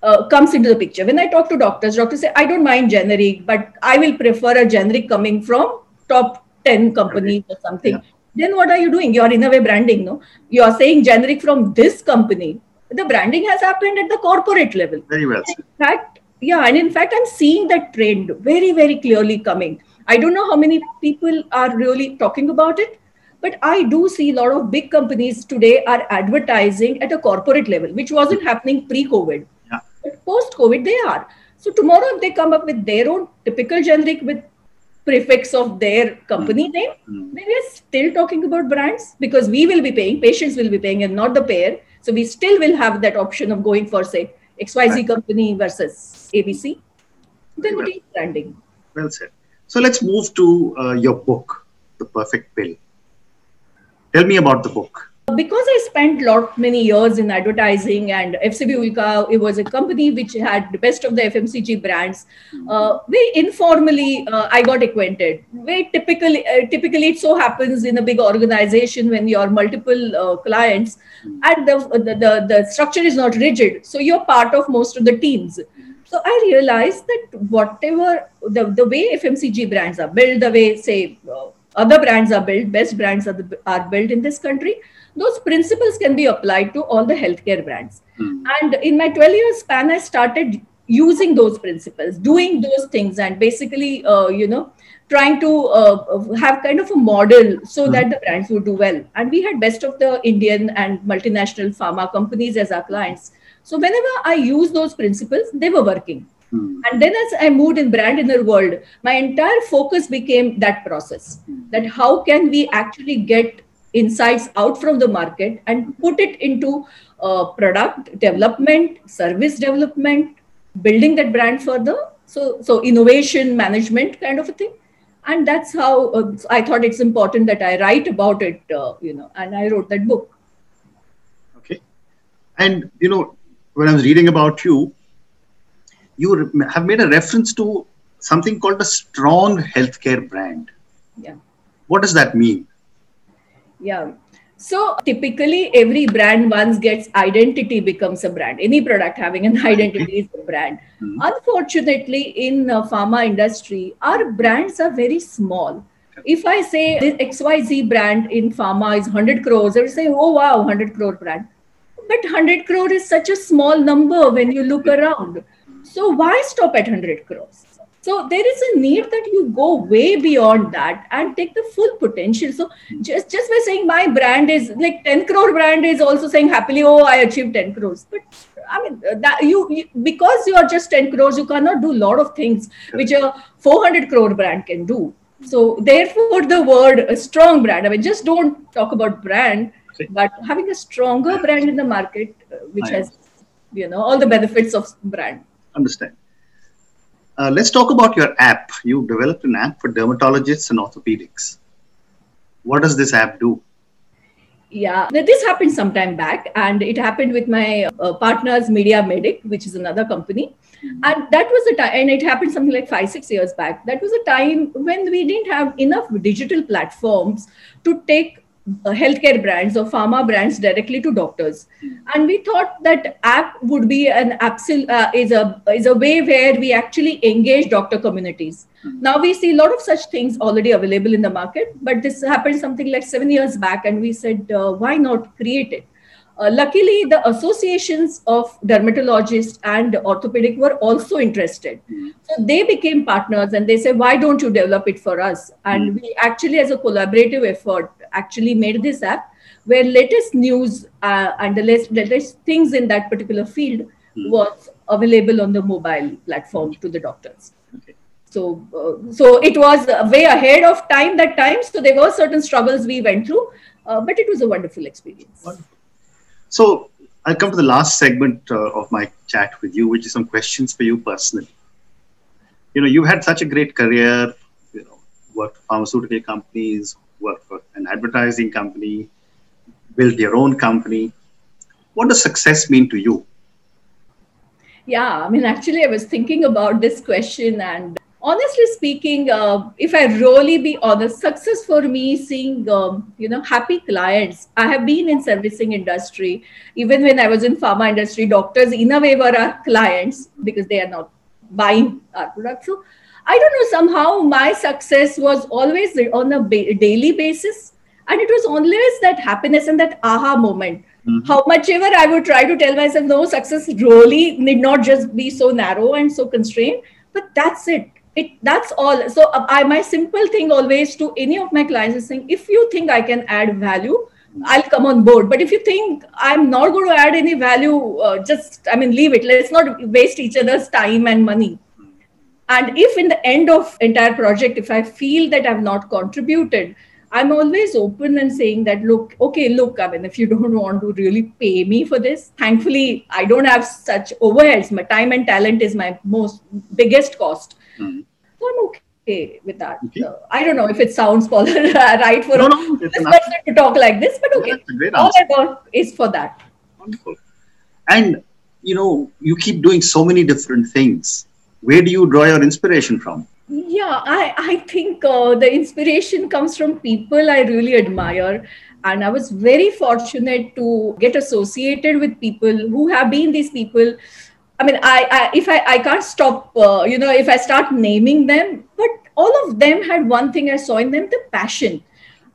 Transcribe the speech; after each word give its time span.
uh, 0.04 0.28
comes 0.28 0.54
into 0.54 0.70
the 0.70 0.76
picture. 0.76 1.06
When 1.06 1.18
i 1.18 1.28
talk 1.28 1.50
to 1.50 1.58
doctors 1.58 1.96
doctors 1.96 2.22
say 2.22 2.32
i 2.36 2.46
don't 2.46 2.64
mind 2.64 2.92
generic 2.92 3.46
but 3.48 3.74
i 3.82 3.98
will 3.98 4.16
prefer 4.18 4.58
a 4.64 4.66
generic 4.76 5.10
coming 5.10 5.42
from 5.42 5.80
top 6.08 6.46
10 6.66 6.94
companies 6.94 7.44
or 7.50 7.58
something. 7.62 7.96
Yeah 7.96 8.13
then 8.36 8.56
what 8.56 8.70
are 8.70 8.78
you 8.78 8.92
doing? 8.92 9.14
You 9.14 9.22
are 9.22 9.32
in 9.32 9.44
a 9.44 9.50
way 9.50 9.60
branding, 9.60 10.06
no? 10.06 10.22
You 10.50 10.64
are 10.64 10.78
saying 10.78 11.04
generic 11.04 11.42
from 11.42 11.74
this 11.74 12.02
company. 12.02 12.60
The 12.90 13.06
branding 13.06 13.46
has 13.50 13.62
happened 13.62 13.98
at 14.00 14.10
the 14.10 14.18
corporate 14.18 14.76
level. 14.76 15.02
Very 15.10 15.26
well. 15.26 15.44
In 15.58 15.64
fact, 15.78 16.20
yeah, 16.42 16.66
and 16.68 16.78
in 16.78 16.92
fact, 16.92 17.14
I'm 17.16 17.26
seeing 17.26 17.68
that 17.70 17.94
trend 17.94 18.32
very, 18.40 18.72
very 18.72 19.00
clearly 19.00 19.40
coming. 19.40 19.82
I 20.08 20.18
don't 20.18 20.34
know 20.34 20.50
how 20.50 20.56
many 20.56 20.82
people 21.02 21.44
are 21.52 21.76
really 21.76 22.18
talking 22.18 22.50
about 22.50 22.80
it, 22.80 23.00
but 23.42 23.58
I 23.62 23.84
do 23.84 24.10
see 24.10 24.32
a 24.32 24.34
lot 24.34 24.52
of 24.52 24.70
big 24.70 24.92
companies 24.92 25.46
today 25.46 25.84
are 25.86 26.06
advertising 26.10 27.02
at 27.02 27.12
a 27.12 27.18
corporate 27.18 27.68
level, 27.68 27.94
which 27.94 28.12
wasn't 28.12 28.44
happening 28.44 28.88
pre-COVID. 28.88 29.46
Yeah. 29.72 29.80
But 30.04 30.26
post 30.26 30.54
COVID, 30.54 30.84
they 30.84 30.98
are. 31.08 31.28
So 31.58 31.72
tomorrow, 31.72 32.06
if 32.16 32.22
they 32.22 32.32
come 32.32 32.52
up 32.52 32.66
with 32.66 32.86
their 32.86 33.10
own 33.10 33.28
typical 33.46 33.82
generic 33.82 34.22
with 34.22 34.44
prefix 35.06 35.54
of 35.54 35.80
their 35.80 36.16
company 36.28 36.70
name, 36.70 36.92
mm. 37.10 37.34
we 37.34 37.42
are 37.42 37.70
still 37.70 38.14
talking 38.14 38.46
about 38.46 38.70
brands 38.70 39.16
because 39.20 39.50
we 39.50 39.66
will 39.68 39.82
be 39.82 39.92
paying, 39.92 40.22
patients 40.22 40.56
will 40.56 40.70
be 40.70 40.80
paying, 40.80 41.04
and 41.04 41.16
not 41.16 41.34
the 41.34 41.44
payer. 41.44 41.80
So 42.02 42.12
we 42.12 42.26
still 42.26 42.60
will 42.60 42.76
have 42.76 43.02
that 43.02 43.16
option 43.16 43.52
of 43.52 43.64
going 43.64 43.88
for, 43.88 44.04
say, 44.04 44.34
XYZ 44.62 44.90
right. 44.90 45.08
company 45.08 45.54
versus 45.54 46.30
ABC. 46.34 46.80
Then 47.58 47.78
well. 47.78 47.88
it 47.88 47.98
is 47.98 48.02
branding. 48.14 48.56
Well 48.96 49.10
said. 49.10 49.30
So 49.68 49.80
let's 49.80 50.02
move 50.04 50.34
to 50.36 50.76
uh, 50.78 50.94
your 50.94 51.16
book, 51.16 51.66
The 51.98 52.06
Perfect 52.06 52.56
Pill. 52.56 52.76
Tell 54.14 54.26
me 54.26 54.38
about 54.38 54.64
the 54.64 54.70
book 54.70 55.13
because 55.36 55.66
I 55.68 55.80
spent 55.86 56.22
lot 56.22 56.58
many 56.58 56.84
years 56.84 57.18
in 57.18 57.32
advertising 57.32 58.12
and 58.12 58.36
FCB 58.44 58.76
Ulka, 58.76 59.32
it 59.32 59.38
was 59.38 59.58
a 59.58 59.64
company 59.64 60.12
which 60.12 60.34
had 60.34 60.70
the 60.72 60.78
best 60.78 61.06
of 61.06 61.16
the 61.16 61.22
FMCG 61.24 61.82
brands. 61.82 62.26
Uh, 62.70 63.00
very 63.08 63.32
informally, 63.36 64.28
uh, 64.28 64.50
I 64.52 64.62
got 64.62 64.84
acquainted. 64.84 65.44
Very 65.54 65.90
typically, 65.94 66.46
uh, 66.46 66.68
typically 66.68 67.08
it 67.08 67.20
so 67.20 67.36
happens 67.36 67.86
in 67.86 67.98
a 67.98 68.02
big 68.02 68.20
organization 68.20 69.10
when 69.10 69.28
you 69.28 69.40
are 69.40 69.50
multiple 69.50 70.16
uh, 70.16 70.38
clients 70.38 70.98
and 71.24 71.68
the, 71.68 71.80
the, 71.94 72.16
the, 72.16 72.46
the 72.48 72.68
structure 72.70 73.02
is 73.02 73.16
not 73.16 73.36
rigid. 73.36 73.86
So 73.86 74.00
you're 74.00 74.26
part 74.26 74.54
of 74.54 74.68
most 74.68 74.98
of 74.98 75.06
the 75.06 75.18
teams. 75.18 75.60
So 76.06 76.22
I 76.24 76.42
realized 76.46 77.08
that 77.08 77.40
whatever 77.50 78.30
the, 78.42 78.66
the 78.66 78.86
way 78.88 79.18
FMCG 79.18 79.70
brands 79.70 80.00
are 80.00 80.10
built, 80.10 80.42
the 80.42 80.52
way 80.52 80.76
say 80.76 81.18
uh, 81.32 81.46
other 81.76 82.00
brands 82.00 82.32
are 82.32 82.42
built, 82.42 82.72
best 82.72 82.98
brands 82.98 83.28
are, 83.28 83.34
the, 83.34 83.60
are 83.66 83.88
built 83.90 84.12
in 84.12 84.22
this 84.22 84.40
country, 84.40 84.82
those 85.16 85.40
principles 85.40 85.98
can 85.98 86.16
be 86.16 86.26
applied 86.26 86.74
to 86.74 86.82
all 86.84 87.06
the 87.06 87.14
healthcare 87.14 87.64
brands. 87.64 88.02
Mm. 88.20 88.44
And 88.62 88.74
in 88.76 88.98
my 88.98 89.10
12 89.10 89.32
years 89.32 89.58
span, 89.60 89.92
I 89.92 90.00
started 90.00 90.62
using 90.88 91.36
those 91.36 91.58
principles, 91.60 92.18
doing 92.18 92.62
those 92.62 92.88
things, 92.92 93.20
and 93.20 93.40
basically, 93.40 94.06
uh, 94.06 94.28
you 94.28 94.48
know, 94.48 94.72
trying 95.10 95.40
to 95.40 95.68
uh, 95.68 96.34
have 96.34 96.64
kind 96.64 96.80
of 96.80 96.90
a 96.92 96.96
model 96.96 97.60
so 97.66 97.88
mm. 97.88 97.92
that 97.92 98.10
the 98.10 98.18
brands 98.18 98.50
would 98.50 98.66
do 98.66 98.74
well. 98.74 99.04
And 99.16 99.32
we 99.32 99.42
had 99.42 99.60
best 99.60 99.84
of 99.84 100.00
the 100.00 100.20
Indian 100.24 100.70
and 100.72 101.00
multinational 101.02 101.76
pharma 101.76 102.12
companies 102.12 102.58
as 102.58 102.72
our 102.72 102.84
clients. 102.84 103.32
So 103.64 103.78
whenever 103.78 104.14
I 104.26 104.36
use 104.36 104.72
those 104.72 104.94
principles, 104.94 105.48
they 105.54 105.70
were 105.70 105.84
working. 105.84 106.28
Mm. 106.54 106.82
And 106.92 107.02
then 107.02 107.14
as 107.16 107.34
I 107.40 107.50
moved 107.50 107.78
in 107.80 107.90
brand 107.90 108.20
inner 108.20 108.44
world, 108.44 108.80
my 109.02 109.14
entire 109.14 109.62
focus 109.70 110.08
became 110.08 110.60
that 110.60 110.86
process. 110.86 111.40
Hmm. 111.46 111.62
That 111.72 111.88
how 111.88 112.22
can 112.22 112.50
we 112.50 112.70
actually 112.70 113.16
get 113.18 113.62
insights 113.94 114.50
out 114.56 114.80
from 114.80 115.00
the 115.00 115.08
market 115.08 115.62
and 115.68 115.98
put 116.00 116.20
it 116.20 116.40
into 116.42 116.86
uh, 117.22 117.46
product 117.46 118.20
development, 118.20 119.00
service 119.10 119.58
development, 119.58 120.38
building 120.82 121.16
that 121.16 121.32
brand 121.32 121.64
further. 121.64 121.96
So, 122.26 122.62
so 122.62 122.82
innovation 122.84 123.56
management 123.56 124.20
kind 124.20 124.40
of 124.40 124.50
a 124.50 124.54
thing. 124.54 124.74
And 125.26 125.48
that's 125.48 125.74
how 125.74 126.10
uh, 126.10 126.34
I 126.50 126.62
thought 126.62 126.84
it's 126.84 127.00
important 127.00 127.48
that 127.48 127.62
I 127.62 127.80
write 127.80 128.08
about 128.08 128.42
it, 128.42 128.62
uh, 128.76 128.96
you 129.02 129.14
know, 129.14 129.32
and 129.36 129.56
I 129.56 129.70
wrote 129.70 129.90
that 129.90 130.08
book. 130.08 130.36
Okay. 131.58 131.80
And, 132.58 132.92
you 133.00 133.10
know, 133.10 133.38
when 133.74 133.88
I 133.88 133.94
was 133.94 134.04
reading 134.04 134.28
about 134.28 134.66
you, 134.66 134.94
you 136.18 136.52
have 136.74 136.86
made 136.86 137.02
a 137.02 137.08
reference 137.08 137.54
to 137.56 137.86
something 138.20 138.60
called 138.60 138.82
a 138.82 138.86
strong 138.86 139.58
healthcare 139.58 140.28
brand. 140.30 140.72
Yeah. 141.18 141.36
What 141.88 142.02
does 142.02 142.14
that 142.14 142.36
mean? 142.36 142.68
Yeah. 143.80 144.12
So 144.58 144.96
typically, 145.04 145.76
every 145.76 146.06
brand 146.06 146.50
once 146.50 146.80
gets 146.80 147.10
identity 147.16 147.82
becomes 147.82 148.24
a 148.24 148.30
brand. 148.30 148.62
Any 148.62 148.80
product 148.82 149.18
having 149.18 149.46
an 149.46 149.66
identity 149.66 150.20
is 150.20 150.28
a 150.40 150.46
brand. 150.46 150.80
Mm-hmm. 151.02 151.20
Unfortunately, 151.22 152.22
in 152.22 152.66
the 152.68 152.84
pharma 152.84 153.26
industry, 153.26 153.94
our 154.02 154.32
brands 154.32 154.80
are 154.80 154.92
very 154.92 155.20
small. 155.20 155.86
If 156.24 156.46
I 156.46 156.62
say 156.62 157.00
this 157.00 157.16
XYZ 157.16 157.90
brand 157.90 158.32
in 158.32 158.54
pharma 158.54 158.98
is 158.98 159.06
100 159.06 159.44
crores, 159.44 159.76
I 159.76 159.82
will 159.82 159.90
say, 159.90 160.08
oh 160.08 160.32
wow, 160.32 160.60
100 160.60 160.94
crore 160.94 161.14
brand. 161.14 161.48
But 162.08 162.24
100 162.24 162.66
crore 162.66 162.92
is 162.94 163.10
such 163.10 163.30
a 163.30 163.36
small 163.36 163.78
number 163.78 164.30
when 164.30 164.52
you 164.52 164.64
look 164.64 164.88
around. 164.88 165.44
So 165.94 166.10
why 166.10 166.42
stop 166.48 166.76
at 166.76 166.88
100 166.88 167.28
crores? 167.28 167.66
So 168.02 168.28
there 168.28 168.46
is 168.46 168.62
a 168.70 168.80
need 168.80 169.06
that 169.12 169.28
you 169.32 169.50
go 169.56 169.76
way 169.76 170.16
beyond 170.16 170.74
that 170.74 171.06
and 171.12 171.38
take 171.38 171.54
the 171.54 171.64
full 171.74 171.96
potential. 171.98 172.52
So 172.52 172.70
just 173.02 173.30
just 173.30 173.50
by 173.50 173.60
saying 173.66 173.86
my 173.88 174.08
brand 174.08 174.50
is 174.50 174.72
like 174.86 175.04
10 175.04 175.28
crore 175.28 175.52
brand 175.54 175.86
is 175.86 176.02
also 176.02 176.28
saying 176.28 176.50
happily, 176.50 176.84
oh, 176.84 177.04
I 177.12 177.18
achieved 177.28 177.54
10 177.54 177.76
crores. 177.76 178.08
But 178.10 178.22
I 178.70 178.82
mean 178.84 179.00
that 179.22 179.44
you, 179.44 179.62
you 179.70 179.86
because 180.10 180.48
you 180.48 180.56
are 180.56 180.68
just 180.68 180.90
10 180.90 181.12
crores, 181.12 181.38
you 181.38 181.46
cannot 181.46 181.82
do 181.82 181.92
a 181.92 182.00
lot 182.06 182.20
of 182.20 182.36
things 182.36 182.70
which 182.94 183.12
a 183.12 183.32
400 183.60 184.10
crore 184.10 184.34
brand 184.34 184.66
can 184.66 184.86
do. 184.86 185.14
So 185.46 185.78
therefore, 185.80 186.42
the 186.42 186.62
word 186.64 187.00
a 187.00 187.16
strong 187.16 187.64
brand. 187.64 187.86
I 187.86 187.90
mean, 187.90 188.02
just 188.02 188.26
don't 188.26 188.72
talk 188.74 188.92
about 188.94 189.22
brand, 189.22 189.72
but 190.10 190.32
having 190.48 190.70
a 190.72 190.76
stronger 190.76 191.38
brand 191.38 191.70
in 191.70 191.76
the 191.76 191.90
market, 191.96 192.36
uh, 192.52 192.66
which 192.78 192.90
has 192.90 193.18
you 193.72 193.88
know 193.88 194.02
all 194.02 194.18
the 194.18 194.32
benefits 194.38 194.74
of 194.74 194.94
brand. 195.04 195.44
Understand. 195.76 196.16
Uh, 197.38 197.50
let's 197.52 197.72
talk 197.72 197.90
about 197.90 198.16
your 198.16 198.36
app. 198.40 198.70
You 198.84 199.08
developed 199.08 199.44
an 199.44 199.56
app 199.56 199.82
for 199.82 199.92
dermatologists 199.92 200.70
and 200.70 200.80
orthopedics. 200.80 201.58
What 202.64 202.84
does 202.84 202.96
this 202.96 203.14
app 203.14 203.40
do? 203.40 203.62
Yeah, 204.70 205.08
this 205.12 205.44
happened 205.44 205.72
some 205.72 205.94
time 205.94 206.16
back, 206.16 206.52
and 206.56 206.82
it 206.82 206.98
happened 206.98 207.32
with 207.32 207.48
my 207.48 207.86
uh, 208.00 208.14
partners, 208.14 208.70
Media 208.70 209.04
Medic, 209.04 209.42
which 209.44 209.68
is 209.68 209.76
another 209.76 210.04
company. 210.04 210.56
Mm-hmm. 210.84 211.00
And 211.04 211.28
that 211.32 211.48
was 211.48 211.68
a 211.68 211.76
time, 211.76 211.92
and 211.94 212.10
it 212.10 212.24
happened 212.24 212.52
something 212.52 212.74
like 212.74 212.90
five, 212.90 213.10
six 213.10 213.30
years 213.30 213.54
back. 213.54 213.86
That 213.86 214.02
was 214.02 214.12
a 214.12 214.24
time 214.26 214.72
when 214.74 215.10
we 215.12 215.26
didn't 215.26 215.52
have 215.52 215.80
enough 215.80 216.08
digital 216.22 216.64
platforms 216.64 217.48
to 217.84 218.02
take 218.08 218.43
uh, 218.86 218.92
healthcare 218.92 219.42
brands 219.42 219.76
or 219.76 219.84
pharma 219.84 220.26
brands 220.26 220.58
directly 220.58 221.02
to 221.02 221.12
doctors 221.14 221.68
and 222.14 222.26
we 222.26 222.38
thought 222.44 222.82
that 222.82 223.20
app 223.24 223.62
would 223.62 223.90
be 223.90 224.08
an 224.08 224.38
absolute 224.40 224.90
uh, 224.90 225.12
is 225.14 225.32
a 225.32 225.62
is 225.76 225.86
a 225.86 225.94
way 225.94 226.22
where 226.22 226.54
we 226.60 226.72
actually 226.72 227.20
engage 227.26 227.70
doctor 227.70 228.00
communities 228.00 228.68
now 229.08 229.18
we 229.18 229.34
see 229.34 229.52
a 229.52 229.56
lot 229.56 229.74
of 229.74 229.82
such 229.82 230.06
things 230.06 230.38
already 230.40 230.72
available 230.72 231.14
in 231.14 231.22
the 231.22 231.30
market 231.30 231.74
but 231.82 232.02
this 232.02 232.24
happened 232.24 232.58
something 232.58 232.90
like 232.90 233.04
7 233.04 233.30
years 233.30 233.58
back 233.58 233.86
and 233.86 234.00
we 234.00 234.14
said 234.14 234.50
uh, 234.52 234.72
why 234.72 234.96
not 234.96 235.36
create 235.36 235.74
it 235.74 235.86
uh, 236.40 236.50
luckily, 236.52 237.06
the 237.06 237.28
associations 237.30 238.22
of 238.26 238.60
dermatologists 238.62 239.60
and 239.64 239.96
orthopedic 239.98 240.58
were 240.58 240.76
also 240.78 241.20
interested. 241.20 241.80
Mm-hmm. 241.86 242.10
So 242.24 242.44
they 242.44 242.64
became 242.64 243.06
partners 243.06 243.54
and 243.54 243.70
they 243.70 243.78
said, 243.78 244.00
why 244.00 244.18
don't 244.18 244.42
you 244.42 244.50
develop 244.50 244.88
it 244.88 245.00
for 245.00 245.22
us? 245.22 245.52
And 245.66 245.92
mm-hmm. 245.92 246.02
we 246.02 246.16
actually, 246.18 246.58
as 246.58 246.72
a 246.72 246.78
collaborative 246.78 247.48
effort, 247.48 247.92
actually 248.14 248.54
made 248.54 248.82
this 248.84 249.04
app 249.04 249.34
where 249.66 249.84
latest 249.84 250.34
news 250.34 250.86
uh, 251.02 251.32
and 251.40 251.56
the 251.56 251.64
latest, 251.64 251.92
latest 251.92 252.40
things 252.46 252.74
in 252.74 252.88
that 252.88 253.10
particular 253.10 253.46
field 253.46 253.82
mm-hmm. 253.82 254.30
was 254.30 254.70
available 254.90 255.42
on 255.42 255.54
the 255.54 255.62
mobile 255.62 256.16
platform 256.26 256.74
to 256.76 256.90
the 256.90 257.00
doctors. 257.00 257.54
Okay. 257.78 257.96
So, 258.30 258.68
uh, 258.76 259.12
so 259.14 259.38
it 259.38 259.58
was 259.58 259.86
way 260.12 260.24
ahead 260.24 260.64
of 260.64 260.88
time 260.90 261.18
that 261.18 261.38
time. 261.38 261.64
So 261.64 261.82
there 261.82 261.96
were 261.96 262.12
certain 262.12 262.42
struggles 262.42 262.86
we 262.86 263.02
went 263.02 263.28
through, 263.28 263.52
uh, 263.86 264.02
but 264.02 264.20
it 264.20 264.28
was 264.28 264.42
a 264.42 264.48
wonderful 264.48 264.86
experience. 264.86 265.44
Wonderful. 265.46 265.78
So 266.50 266.90
I'll 267.26 267.36
come 267.36 267.52
to 267.52 267.56
the 267.56 267.64
last 267.64 267.98
segment 267.98 268.42
uh, 268.52 268.72
of 268.72 268.92
my 268.92 269.12
chat 269.28 269.62
with 269.62 269.76
you, 269.76 269.88
which 269.88 270.06
is 270.06 270.12
some 270.12 270.26
questions 270.26 270.74
for 270.74 270.84
you 270.84 270.98
personally. 270.98 271.48
You 272.74 272.82
know, 272.82 272.88
you 272.88 273.04
had 273.04 273.24
such 273.24 273.42
a 273.42 273.46
great 273.46 273.76
career, 273.76 274.34
you 274.74 274.84
know, 274.84 274.98
worked 275.34 275.58
for 275.58 275.64
pharmaceutical 275.64 276.20
companies, 276.22 276.98
an 277.84 277.92
advertising 277.92 278.52
company, 278.52 279.10
built 279.96 280.16
your 280.16 280.36
own 280.36 280.58
company. 280.58 281.12
What 281.94 282.10
does 282.10 282.22
success 282.22 282.70
mean 282.70 282.90
to 282.90 282.98
you? 282.98 283.26
Yeah, 284.86 285.26
I 285.26 285.30
mean, 285.30 285.46
actually, 285.46 285.84
I 285.84 285.88
was 285.88 286.06
thinking 286.06 286.44
about 286.46 286.82
this 286.82 287.00
question 287.00 287.62
and 287.62 288.00
honestly 288.22 288.66
speaking, 288.68 289.30
uh, 289.30 289.70
if 289.78 289.94
I 289.94 290.06
really 290.06 290.58
be 290.58 290.78
honest, 290.82 291.20
success 291.20 291.66
for 291.66 291.82
me 291.82 292.18
seeing 292.18 292.70
um, 292.70 293.14
you 293.18 293.30
know 293.30 293.42
happy 293.42 293.80
clients. 293.82 294.48
I 294.58 294.68
have 294.68 294.86
been 294.86 295.10
in 295.10 295.22
servicing 295.22 295.74
industry, 295.74 296.44
even 296.76 297.04
when 297.04 297.20
I 297.20 297.28
was 297.28 297.44
in 297.44 297.56
pharma 297.58 297.90
industry. 297.90 298.26
Doctors 298.26 298.72
in 298.72 298.92
a 298.92 299.00
way 299.00 299.16
were 299.16 299.38
our 299.38 299.62
clients 299.64 300.30
because 300.44 300.68
they 300.68 300.82
are 300.82 300.88
not 300.88 301.12
buying 301.52 302.02
our 302.16 302.30
product. 302.32 302.66
So 302.66 302.84
I 303.26 303.38
don't 303.40 303.54
know. 303.54 303.70
Somehow 303.70 304.20
my 304.20 304.54
success 304.54 305.18
was 305.18 305.46
always 305.46 305.98
on 306.14 306.34
a 306.34 306.42
ba- 306.42 306.74
daily 306.74 307.12
basis, 307.14 307.74
and 308.08 308.20
it 308.22 308.30
was 308.30 308.46
always 308.46 309.00
that 309.02 309.20
happiness 309.20 309.68
and 309.68 309.80
that 309.80 310.00
aha 310.04 310.36
moment. 310.36 310.86
Mm-hmm. 311.08 311.26
How 311.28 311.44
much 311.48 311.70
ever 311.70 311.90
I 311.98 312.06
would 312.06 312.26
try 312.26 312.44
to 312.44 312.58
tell 312.58 312.76
myself, 312.76 313.06
no, 313.06 313.26
success 313.26 313.68
really 313.68 314.38
need 314.38 314.60
not 314.60 314.84
just 314.84 315.16
be 315.16 315.30
so 315.30 315.50
narrow 315.50 315.94
and 315.94 316.12
so 316.12 316.28
constrained, 316.28 316.84
but 317.14 317.30
that's 317.36 317.68
it 317.68 317.90
it 318.16 318.28
that's 318.44 318.72
all 318.78 319.10
so 319.10 319.24
uh, 319.32 319.44
i 319.50 319.64
my 319.64 319.82
simple 319.82 320.28
thing 320.28 320.52
always 320.52 320.96
to 320.96 321.12
any 321.18 321.40
of 321.40 321.52
my 321.52 321.64
clients 321.64 321.96
is 321.98 322.08
saying 322.08 322.24
if 322.30 322.48
you 322.48 322.70
think 322.70 322.92
i 322.92 323.02
can 323.02 323.26
add 323.28 323.58
value 323.58 323.98
I'll 324.46 324.64
come 324.64 324.86
on 324.86 325.04
board. 325.04 325.30
But 325.30 325.42
if 325.42 325.52
you 325.52 325.60
think 325.64 326.04
I'm 326.16 326.50
not 326.50 326.72
going 326.72 326.90
to 326.90 326.96
add 326.96 327.16
any 327.16 327.36
value, 327.36 327.98
uh, 327.98 328.24
just, 328.24 328.68
I 328.72 328.76
mean, 328.76 328.96
leave 328.96 329.14
it. 329.14 329.24
Let's 329.24 329.52
not 329.52 329.88
waste 329.90 330.20
each 330.20 330.36
other's 330.38 330.70
time 330.70 331.08
and 331.08 331.24
money. 331.24 331.60
And 332.54 332.78
if 332.78 332.98
in 332.98 333.08
the 333.08 333.26
end 333.26 333.50
of 333.50 333.76
entire 333.82 334.14
project, 334.14 334.58
if 334.60 334.70
I 334.70 334.84
feel 334.84 335.30
that 335.32 335.48
I've 335.48 335.64
not 335.64 335.90
contributed, 335.90 336.76
I'm 337.12 337.32
always 337.32 337.76
open 337.76 338.20
and 338.20 338.32
saying 338.32 338.64
that, 338.66 338.84
look, 338.84 339.16
okay, 339.20 339.50
look, 339.50 339.80
I 339.80 339.88
mean, 339.88 340.06
if 340.06 340.20
you 340.20 340.28
don't 340.34 340.56
want 340.60 340.82
to 340.82 340.94
really 340.94 341.24
pay 341.40 341.64
me 341.64 341.84
for 341.84 342.00
this, 342.00 342.32
thankfully, 342.38 343.08
I 343.10 343.26
don't 343.26 343.46
have 343.46 343.66
such 343.66 344.14
overheads. 344.22 344.72
My 344.72 344.84
time 344.84 345.12
and 345.14 345.26
talent 345.26 345.64
is 345.64 345.76
my 345.76 345.98
most 346.04 346.44
biggest 346.76 347.18
cost. 347.18 347.56
Mm-hmm. 347.80 348.02
So 348.40 348.50
I'm 348.50 348.66
okay 348.68 349.40
with 349.44 349.58
that. 349.58 349.80
Okay. 349.86 350.04
Uh, 350.04 350.14
I 350.30 350.44
don't 350.44 350.56
know 350.56 350.68
if 350.68 350.80
it 350.80 350.94
sounds 350.94 351.28
right 351.32 352.24
for 352.24 352.38
no, 352.38 352.48
no, 352.48 352.76
this 352.78 352.94
person 352.94 353.34
to 353.48 353.54
talk 353.56 353.76
like 353.76 354.00
this, 354.00 354.20
but 354.20 354.36
okay. 354.38 354.64
Yeah, 354.80 354.90
All 354.94 355.12
I 355.18 355.26
want 355.30 355.60
is 355.72 355.96
for 355.96 356.08
that. 356.10 356.42
Wonderful. 356.80 357.16
And, 357.90 358.24
you 358.62 358.76
know, 358.76 359.12
you 359.20 359.36
keep 359.38 359.64
doing 359.64 359.82
so 359.82 360.06
many 360.06 360.24
different 360.24 360.68
things. 360.68 361.28
Where 361.64 361.82
do 361.82 361.92
you 361.92 362.06
draw 362.08 362.26
your 362.26 362.44
inspiration 362.44 363.00
from? 363.00 363.28
yeah 363.50 364.02
i 364.06 364.34
i 364.38 364.56
think 364.72 365.04
uh, 365.06 365.36
the 365.36 365.50
inspiration 365.54 366.30
comes 366.30 366.58
from 366.58 366.80
people 366.80 367.30
i 367.30 367.42
really 367.42 367.76
admire. 367.76 368.48
And 368.86 369.04
i 369.04 369.10
was 369.10 369.30
very 369.32 369.70
fortunate 369.72 370.56
to 370.56 370.96
get 371.00 371.16
associated 371.16 372.00
with 372.00 372.20
people 372.20 372.58
who 372.74 372.88
have 372.90 373.10
been 373.12 373.32
these 373.32 373.50
people. 373.50 373.96
I 374.60 374.64
mean 374.66 374.78
i, 374.82 375.08
I 375.20 375.32
if 375.34 375.48
i 375.48 375.62
i 375.76 375.78
can't 375.80 376.04
stop 376.04 376.58
uh, 376.58 376.84
you 376.84 376.98
know 376.98 377.12
if 377.12 377.30
i 377.30 377.38
start 377.38 377.72
naming 377.72 378.28
them 378.28 378.64
but 378.78 378.90
all 379.16 379.34
of 379.46 379.60
them 379.60 379.84
had 379.84 380.10
one 380.10 380.32
thing 380.34 380.52
i 380.52 380.58
saw 380.58 380.78
in 380.78 380.92
them 380.92 381.08
the 381.16 381.22
passion 381.32 381.82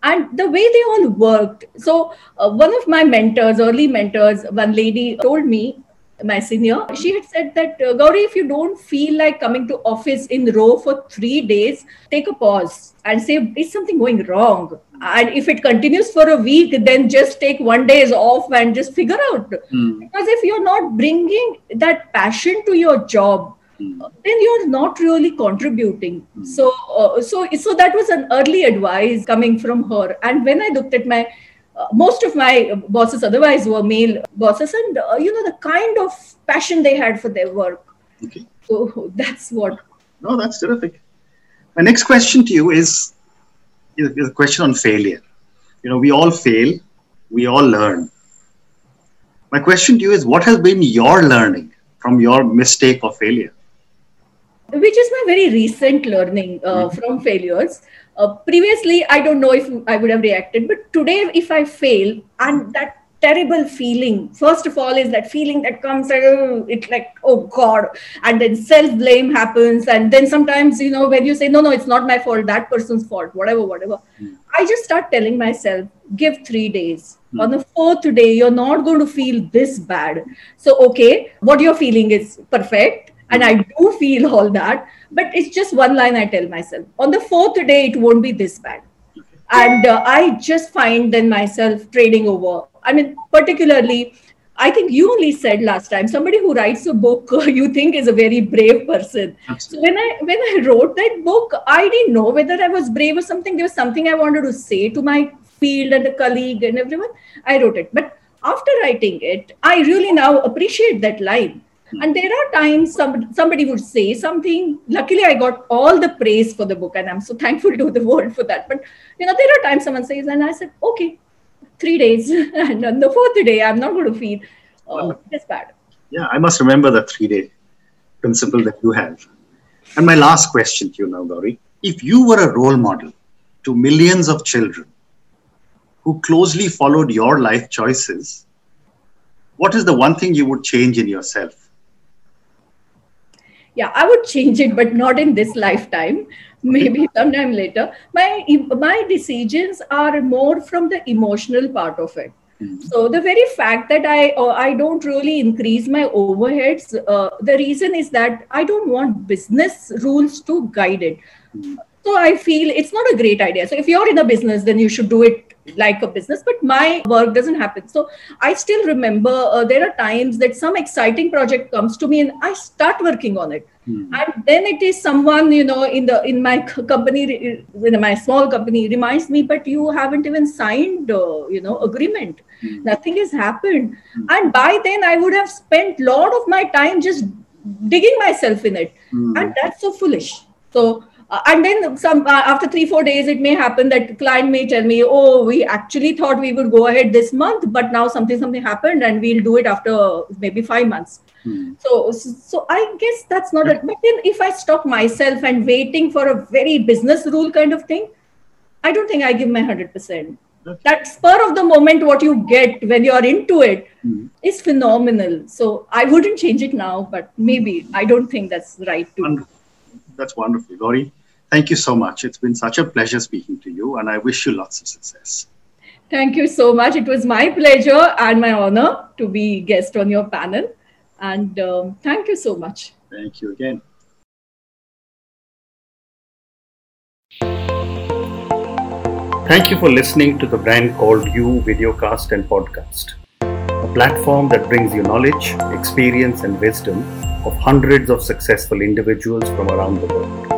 and 0.03 0.39
the 0.39 0.49
way 0.49 0.65
they 0.73 0.83
all 0.91 1.09
worked. 1.09 1.65
So 1.77 2.15
uh, 2.37 2.51
one 2.51 2.75
of 2.75 2.87
my 2.87 3.05
mentors 3.05 3.61
early 3.61 3.87
mentors 3.89 4.45
one 4.51 4.75
lady 4.75 5.17
told 5.23 5.45
me 5.45 5.83
my 6.25 6.41
senior, 6.41 6.87
she 6.95 7.15
had 7.15 7.25
said 7.25 7.55
that 7.55 7.81
uh, 7.81 7.93
Gauri, 7.93 8.21
if 8.21 8.35
you 8.35 8.49
don't 8.49 8.79
feel 8.79 9.17
like 9.17 9.41
coming 9.41 9.69
to 9.69 9.77
office 9.79 10.27
in 10.27 10.47
row 10.53 10.79
for 10.79 11.05
three 11.09 11.41
days, 11.43 11.85
take 12.11 12.29
a 12.29 12.35
pause 12.35 12.95
and 13.05 13.23
say, 13.23 13.53
is 13.57 13.73
something 13.73 13.99
going 13.99 14.25
wrong? 14.25 14.79
And 15.01 15.29
if 15.29 15.49
it 15.49 15.63
continues 15.63 16.11
for 16.11 16.29
a 16.29 16.37
week, 16.37 16.85
then 16.85 17.09
just 17.09 17.39
take 17.39 17.61
one 17.61 17.87
days 17.87 18.11
off 18.11 18.53
and 18.53 18.75
just 18.75 18.95
figure 18.95 19.19
out. 19.33 19.51
Mm. 19.73 20.01
Because 20.01 20.27
if 20.27 20.45
you're 20.45 20.65
not 20.65 20.97
bringing 20.97 21.59
that 21.77 22.13
passion 22.13 22.65
to 22.67 22.75
your 22.77 23.07
job, 23.07 23.55
mm. 23.81 24.01
then 24.01 24.43
you're 24.43 24.69
not 24.69 24.99
really 24.99 25.31
contributing. 25.37 26.27
Mm. 26.37 26.45
So, 26.45 26.75
uh, 26.97 27.23
so, 27.23 27.49
so 27.53 27.75
that 27.75 27.95
was 27.95 28.09
an 28.09 28.27
early 28.33 28.65
advice 28.65 29.25
coming 29.25 29.57
from 29.57 29.89
her. 29.89 30.17
And 30.25 30.45
when 30.45 30.61
I 30.61 30.71
looked 30.75 30.95
at 30.95 31.07
my 31.07 31.29
most 31.93 32.23
of 32.23 32.35
my 32.35 32.75
bosses 32.89 33.23
otherwise 33.23 33.67
were 33.67 33.83
male 33.83 34.23
bosses 34.37 34.75
and 34.75 34.99
uh, 34.99 35.17
you 35.17 35.33
know 35.33 35.45
the 35.51 35.57
kind 35.59 35.99
of 35.99 36.13
passion 36.47 36.83
they 36.83 36.97
had 36.97 37.21
for 37.21 37.29
their 37.29 37.53
work. 37.53 37.85
Okay. 38.25 38.47
So 38.67 39.13
that's 39.15 39.51
what. 39.51 39.79
No 40.21 40.37
that's 40.37 40.59
terrific. 40.61 41.01
My 41.77 41.83
next 41.83 42.05
question 42.05 42.45
to 42.45 42.53
you 42.53 42.71
is, 42.71 43.15
is 43.97 44.29
a 44.29 44.33
question 44.33 44.65
on 44.65 44.75
failure. 44.75 45.23
You 45.83 45.91
know 45.91 45.99
we 45.99 46.11
all 46.11 46.31
fail 46.31 46.79
we 47.31 47.47
all 47.47 47.67
learn. 47.67 48.11
My 49.51 49.61
question 49.61 49.99
to 49.99 50.03
you 50.03 50.13
is 50.13 50.27
what 50.27 50.45
has 50.45 50.59
been 50.59 50.83
your 50.83 51.23
learning 51.23 51.73
from 51.99 52.21
your 52.21 52.45
mistake 52.45 53.03
or 53.03 53.13
failure 53.13 53.53
which 54.73 54.99
is 54.99 55.11
my 55.11 55.23
very 55.27 55.51
recent 55.51 56.07
learning 56.07 56.61
uh, 56.65 56.89
mm-hmm. 56.89 56.99
from 56.99 57.21
failures 57.21 57.83
uh, 58.19 58.35
previously, 58.35 59.07
I 59.09 59.21
don't 59.21 59.41
know 59.41 59.53
if 59.53 59.71
I 59.87 59.97
would 59.97 60.11
have 60.11 60.23
reacted, 60.23 60.67
but 60.67 60.93
today, 60.93 61.31
if 61.35 61.51
I 61.53 61.65
fail, 61.65 62.21
and 62.41 62.73
that 62.73 62.97
terrible 63.21 63.65
feeling, 63.69 64.29
first 64.31 64.67
of 64.67 64.77
all, 64.77 64.97
is 64.97 65.11
that 65.13 65.31
feeling 65.31 65.63
that 65.63 65.81
comes, 65.83 66.11
uh, 66.11 66.65
it's 66.69 66.89
like, 66.91 67.15
oh 67.23 67.47
God, 67.47 67.87
and 68.25 68.41
then 68.41 68.57
self 68.57 68.97
blame 68.99 69.31
happens. 69.33 69.87
And 69.87 70.13
then 70.13 70.27
sometimes, 70.27 70.81
you 70.81 70.91
know, 70.91 71.09
when 71.09 71.25
you 71.25 71.35
say, 71.37 71.49
no, 71.49 71.61
no, 71.61 71.71
it's 71.71 71.87
not 71.87 72.09
my 72.09 72.19
fault, 72.19 72.47
that 72.47 72.69
person's 72.69 73.07
fault, 73.07 73.35
whatever, 73.35 73.63
whatever, 73.63 74.01
mm. 74.21 74.37
I 74.59 74.67
just 74.67 74.83
start 74.83 75.13
telling 75.13 75.39
myself, 75.39 75.89
give 76.17 76.45
three 76.45 76.69
days. 76.69 77.19
Mm. 77.33 77.43
On 77.43 77.51
the 77.53 77.65
fourth 77.77 78.03
day, 78.03 78.33
you're 78.33 78.51
not 78.51 78.85
going 78.85 78.99
to 78.99 79.07
feel 79.07 79.49
this 79.53 79.79
bad. 79.79 80.25
So, 80.57 80.77
okay, 80.91 81.33
what 81.39 81.61
you're 81.61 81.75
feeling 81.75 82.11
is 82.11 82.41
perfect. 82.51 83.13
And 83.31 83.45
I 83.45 83.55
do 83.57 83.97
feel 83.99 84.35
all 84.35 84.51
that 84.51 84.89
but 85.11 85.35
it's 85.35 85.55
just 85.55 85.75
one 85.75 85.97
line 85.97 86.17
I 86.17 86.27
tell 86.27 86.49
myself. 86.49 86.87
On 86.99 87.11
the 87.11 87.21
fourth 87.21 87.55
day, 87.55 87.87
it 87.87 87.97
won't 87.97 88.23
be 88.23 88.33
this 88.33 88.59
bad. 88.59 88.83
And 89.51 89.87
uh, 89.87 90.03
I 90.05 90.33
just 90.39 90.73
find 90.73 91.13
then 91.13 91.29
myself 91.29 91.91
trading 91.91 92.29
over. 92.29 92.67
I 92.83 92.93
mean, 92.93 93.17
particularly, 93.33 94.15
I 94.57 94.71
think 94.71 94.93
you 94.93 95.11
only 95.11 95.33
said 95.33 95.63
last 95.63 95.89
time 95.89 96.09
somebody 96.09 96.39
who 96.39 96.53
writes 96.53 96.85
a 96.87 96.93
book 96.93 97.31
you 97.47 97.73
think 97.73 97.95
is 97.95 98.09
a 98.09 98.13
very 98.13 98.41
brave 98.41 98.87
person. 98.87 99.37
Absolutely. 99.49 99.89
So 99.89 99.93
when 99.93 99.99
I 99.99 100.19
when 100.21 100.39
I 100.39 100.63
wrote 100.67 100.97
that 100.97 101.23
book, 101.25 101.55
I 101.67 101.89
didn't 101.89 102.13
know 102.13 102.29
whether 102.29 102.63
I 102.63 102.69
was 102.69 102.91
brave 102.91 103.17
or 103.17 103.23
something. 103.23 103.57
There 103.57 103.65
was 103.65 103.73
something 103.73 104.09
I 104.09 104.15
wanted 104.15 104.43
to 104.43 104.53
say 104.53 104.91
to 104.91 105.01
my 105.01 105.33
field 105.61 105.93
and 105.93 106.05
the 106.05 106.13
colleague 106.13 106.65
and 106.65 106.79
everyone. 106.79 107.11
I 107.47 107.63
wrote 107.63 107.79
it, 107.79 107.95
but 107.95 108.19
after 108.43 108.71
writing 108.83 109.21
it, 109.23 109.57
I 109.63 109.81
really 109.81 110.13
now 110.13 110.41
appreciate 110.41 111.01
that 111.01 111.21
line 111.21 111.63
and 111.93 112.15
there 112.15 112.31
are 112.31 112.53
times 112.53 112.95
somebody, 112.95 113.27
somebody 113.33 113.65
would 113.65 113.81
say 113.81 114.15
something. 114.15 114.79
Luckily, 114.89 115.25
I 115.25 115.35
got 115.35 115.67
all 115.71 115.99
the 115.99 116.11
praise 116.11 116.55
for 116.55 116.65
the 116.65 116.77
book, 116.77 116.97
and 116.97 117.09
I'm 117.09 117.21
so 117.21 117.35
thankful 117.35 117.77
to 117.77 117.91
the 117.91 118.03
world 118.03 118.35
for 118.35 118.45
that. 118.45 118.69
But 118.69 118.83
you 119.19 119.27
know, 119.27 119.35
there 119.37 119.49
are 119.49 119.63
times 119.71 119.85
someone 119.85 120.05
says, 120.05 120.27
and 120.27 120.45
I 120.45 120.53
said, 120.53 120.73
okay, 120.83 121.19
three 121.79 121.99
days, 121.99 122.31
and 122.31 122.85
on 122.85 123.01
the 123.01 123.11
fourth 123.11 123.35
day, 123.45 123.63
I'm 123.63 123.79
not 123.79 123.93
going 123.93 124.13
to 124.13 124.19
feel 124.19 124.41
uh, 124.89 125.15
this 125.31 125.45
bad. 125.45 125.73
Yeah, 126.11 126.27
I 126.31 126.39
must 126.39 126.61
remember 126.61 126.91
the 126.91 127.07
three-day 127.07 127.51
principle 128.21 128.63
that 128.65 128.83
you 128.83 128.93
have. 128.93 129.27
And 129.97 130.05
my 130.05 130.15
last 130.15 130.51
question 130.51 130.93
to 130.93 131.03
you 131.03 131.09
now, 131.09 131.25
Gauri: 131.25 131.59
If 131.83 132.03
you 132.03 132.27
were 132.27 132.41
a 132.41 132.53
role 132.53 132.77
model 132.77 133.13
to 133.65 133.75
millions 133.75 134.29
of 134.29 134.45
children 134.45 134.87
who 136.03 136.21
closely 136.21 136.69
followed 136.69 137.11
your 137.11 137.41
life 137.41 137.71
choices, 137.71 138.47
what 139.57 139.75
is 139.75 139.85
the 139.85 139.95
one 139.95 140.15
thing 140.15 140.35
you 140.35 140.47
would 140.47 140.65
change 140.65 140.99
in 140.99 141.09
yourself? 141.09 141.68
Yeah 143.81 143.93
i 143.95 144.07
would 144.11 144.25
change 144.25 144.61
it 144.67 144.75
but 144.77 144.95
not 144.95 145.19
in 145.19 145.35
this 145.35 145.55
lifetime. 145.57 146.27
Maybe 146.63 147.09
sometime 147.17 147.53
later. 147.53 147.93
My 148.15 148.45
my 148.77 149.05
decisions 149.09 149.81
are 149.91 150.21
more 150.21 150.61
from 150.61 150.89
the 150.89 151.09
emotional 151.09 151.69
part 151.81 152.01
of 152.09 152.17
it. 152.17 152.33
Mm-hmm. 152.61 152.81
so 152.93 153.09
the 153.09 153.21
very 153.25 153.43
fact 153.57 153.89
that 153.89 154.07
i 154.13 154.31
uh, 154.31 154.55
i 154.61 154.75
don't 154.79 155.05
really 155.09 155.35
increase 155.41 155.85
my 155.97 156.01
overheads 156.21 156.97
uh, 157.17 157.29
the 157.49 157.57
reason 157.61 157.95
is 157.99 158.09
that 158.17 158.41
i 158.61 158.63
don't 158.71 158.89
want 158.95 159.21
business 159.29 159.93
rules 160.07 160.41
to 160.49 160.57
guide 160.79 161.05
it. 161.11 161.21
Mm-hmm. 161.57 161.77
so 162.09 162.17
i 162.23 162.33
feel 162.47 162.73
it's 162.83 162.93
not 162.93 163.13
a 163.13 163.17
great 163.21 163.41
idea. 163.47 163.69
So 163.69 163.77
if 163.77 163.87
you're 163.87 164.09
in 164.15 164.19
a 164.19 164.25
business 164.25 164.65
then 164.71 164.81
you 164.85 164.89
should 164.89 165.09
do 165.09 165.23
it 165.23 165.48
like 165.77 166.03
a 166.03 166.09
business 166.09 166.43
but 166.45 166.63
my 166.63 167.03
work 167.07 167.35
doesn't 167.35 167.61
happen 167.61 167.89
so 167.89 168.09
i 168.41 168.53
still 168.55 168.85
remember 168.85 169.31
uh, 169.31 169.65
there 169.65 169.89
are 169.89 169.95
times 169.97 170.39
that 170.39 170.57
some 170.57 170.77
exciting 170.77 171.31
project 171.31 171.73
comes 171.73 171.97
to 171.97 172.09
me 172.09 172.21
and 172.21 172.33
i 172.43 172.53
start 172.53 173.01
working 173.03 173.39
on 173.39 173.53
it 173.53 173.67
mm. 173.89 174.09
and 174.21 174.45
then 174.47 174.65
it 174.67 174.83
is 174.83 175.01
someone 175.01 175.51
you 175.53 175.65
know 175.65 175.85
in 175.85 176.07
the 176.07 176.23
in 176.25 176.43
my 176.43 176.59
company 176.93 177.25
in 177.93 178.01
my 178.01 178.15
small 178.15 178.49
company 178.49 178.89
reminds 178.89 179.29
me 179.31 179.43
but 179.43 179.67
you 179.67 179.91
haven't 179.91 180.27
even 180.27 180.47
signed 180.47 181.11
uh, 181.11 181.47
you 181.49 181.61
know 181.61 181.79
agreement 181.81 182.41
mm. 182.63 182.85
nothing 182.85 183.17
has 183.17 183.33
happened 183.33 183.97
mm. 183.97 184.37
and 184.37 184.53
by 184.53 184.79
then 184.85 185.05
i 185.05 185.17
would 185.17 185.33
have 185.33 185.51
spent 185.51 186.01
a 186.01 186.05
lot 186.05 186.35
of 186.41 186.49
my 186.49 186.65
time 186.65 187.01
just 187.01 187.25
digging 187.89 188.17
myself 188.19 188.65
in 188.65 188.77
it 188.77 188.95
hmm. 189.11 189.37
and 189.37 189.55
that's 189.61 189.81
so 189.81 189.93
foolish 189.93 190.45
so 190.73 191.05
uh, 191.31 191.41
and 191.47 191.65
then 191.65 191.97
some 191.97 192.27
uh, 192.27 192.43
after 192.53 192.67
three 192.67 192.87
four 192.87 193.03
days 193.03 193.29
it 193.29 193.41
may 193.41 193.55
happen 193.55 193.89
that 193.89 194.19
client 194.19 194.51
may 194.51 194.67
tell 194.67 194.83
me 194.83 195.03
oh 195.05 195.45
we 195.45 195.63
actually 195.65 196.17
thought 196.17 196.41
we 196.41 196.53
would 196.53 196.71
go 196.71 196.87
ahead 196.87 197.13
this 197.13 197.33
month 197.33 197.65
but 197.69 197.93
now 197.93 198.09
something 198.09 198.39
something 198.39 198.63
happened 198.63 199.03
and 199.03 199.21
we'll 199.21 199.43
do 199.43 199.57
it 199.59 199.67
after 199.67 200.23
maybe 200.39 200.63
five 200.63 200.89
months. 200.89 201.21
Hmm. 201.45 201.75
so 201.79 202.11
so 202.11 202.67
i 202.69 202.79
guess 203.01 203.23
that's 203.33 203.53
not 203.53 203.69
it 203.73 203.83
but 203.89 203.97
then 204.07 204.17
if 204.31 204.41
i 204.47 204.51
stop 204.51 204.85
myself 204.85 205.45
and 205.51 205.65
waiting 205.65 206.11
for 206.11 206.27
a 206.31 206.35
very 206.57 206.79
business 206.79 207.27
rule 207.35 207.53
kind 207.59 207.73
of 207.77 207.85
thing 207.91 208.09
i 208.83 208.91
don't 208.97 209.07
think 209.13 209.23
i 209.23 209.33
give 209.33 209.49
my 209.49 209.63
100% 209.63 210.37
that 210.83 211.07
spur 211.07 211.37
of 211.49 211.55
the 211.55 211.63
moment 211.63 212.05
what 212.09 212.23
you 212.23 212.35
get 212.49 212.83
when 212.89 213.05
you're 213.05 213.25
into 213.25 213.63
it 213.63 213.87
hmm. 214.03 214.27
is 214.43 214.61
phenomenal. 214.61 215.45
So 215.47 215.87
i 215.93 216.05
wouldn't 216.05 216.39
change 216.39 216.63
it 216.63 216.75
now 216.75 217.07
but 217.13 217.31
maybe 217.37 217.87
i 217.95 218.05
don't 218.05 218.29
think 218.35 218.51
that's 218.51 218.77
right 218.93 219.15
too 219.15 219.47
that's 220.17 220.37
wonderful 220.37 220.77
Gauri 220.77 221.13
Thank 221.51 221.71
you 221.71 221.77
so 221.77 221.97
much. 221.97 222.25
It's 222.25 222.39
been 222.39 222.55
such 222.55 222.79
a 222.79 222.85
pleasure 222.85 223.21
speaking 223.21 223.59
to 223.61 223.71
you, 223.71 223.97
and 223.99 224.11
I 224.11 224.19
wish 224.19 224.45
you 224.47 224.53
lots 224.53 224.81
of 224.83 224.89
success. 224.89 225.47
Thank 226.11 226.37
you 226.37 226.47
so 226.47 226.73
much. 226.73 226.97
It 226.97 227.07
was 227.07 227.25
my 227.27 227.51
pleasure 227.51 228.15
and 228.19 228.41
my 228.41 228.53
honor 228.53 229.09
to 229.19 229.29
be 229.29 229.61
guest 229.61 229.97
on 229.97 230.09
your 230.11 230.29
panel. 230.29 230.71
And 231.21 231.59
um, 231.59 231.97
thank 232.03 232.29
you 232.29 232.37
so 232.37 232.57
much. 232.57 232.93
Thank 233.11 233.41
you 233.41 233.53
again. 233.53 233.83
Thank 239.49 239.71
you 239.71 239.79
for 239.79 239.91
listening 239.91 240.39
to 240.41 240.47
the 240.47 240.59
brand 240.59 240.95
called 240.97 241.27
You 241.33 241.63
Videocast 241.67 242.33
and 242.33 242.45
Podcast, 242.45 243.15
a 243.41 243.93
platform 243.95 244.51
that 244.51 244.69
brings 244.69 244.93
you 244.95 245.03
knowledge, 245.03 245.55
experience, 245.73 246.43
and 246.43 246.61
wisdom 246.61 247.03
of 247.47 247.57
hundreds 247.57 248.11
of 248.11 248.23
successful 248.23 248.83
individuals 248.83 249.45
from 249.45 249.69
around 249.71 250.03
the 250.03 250.07
world. 250.07 250.58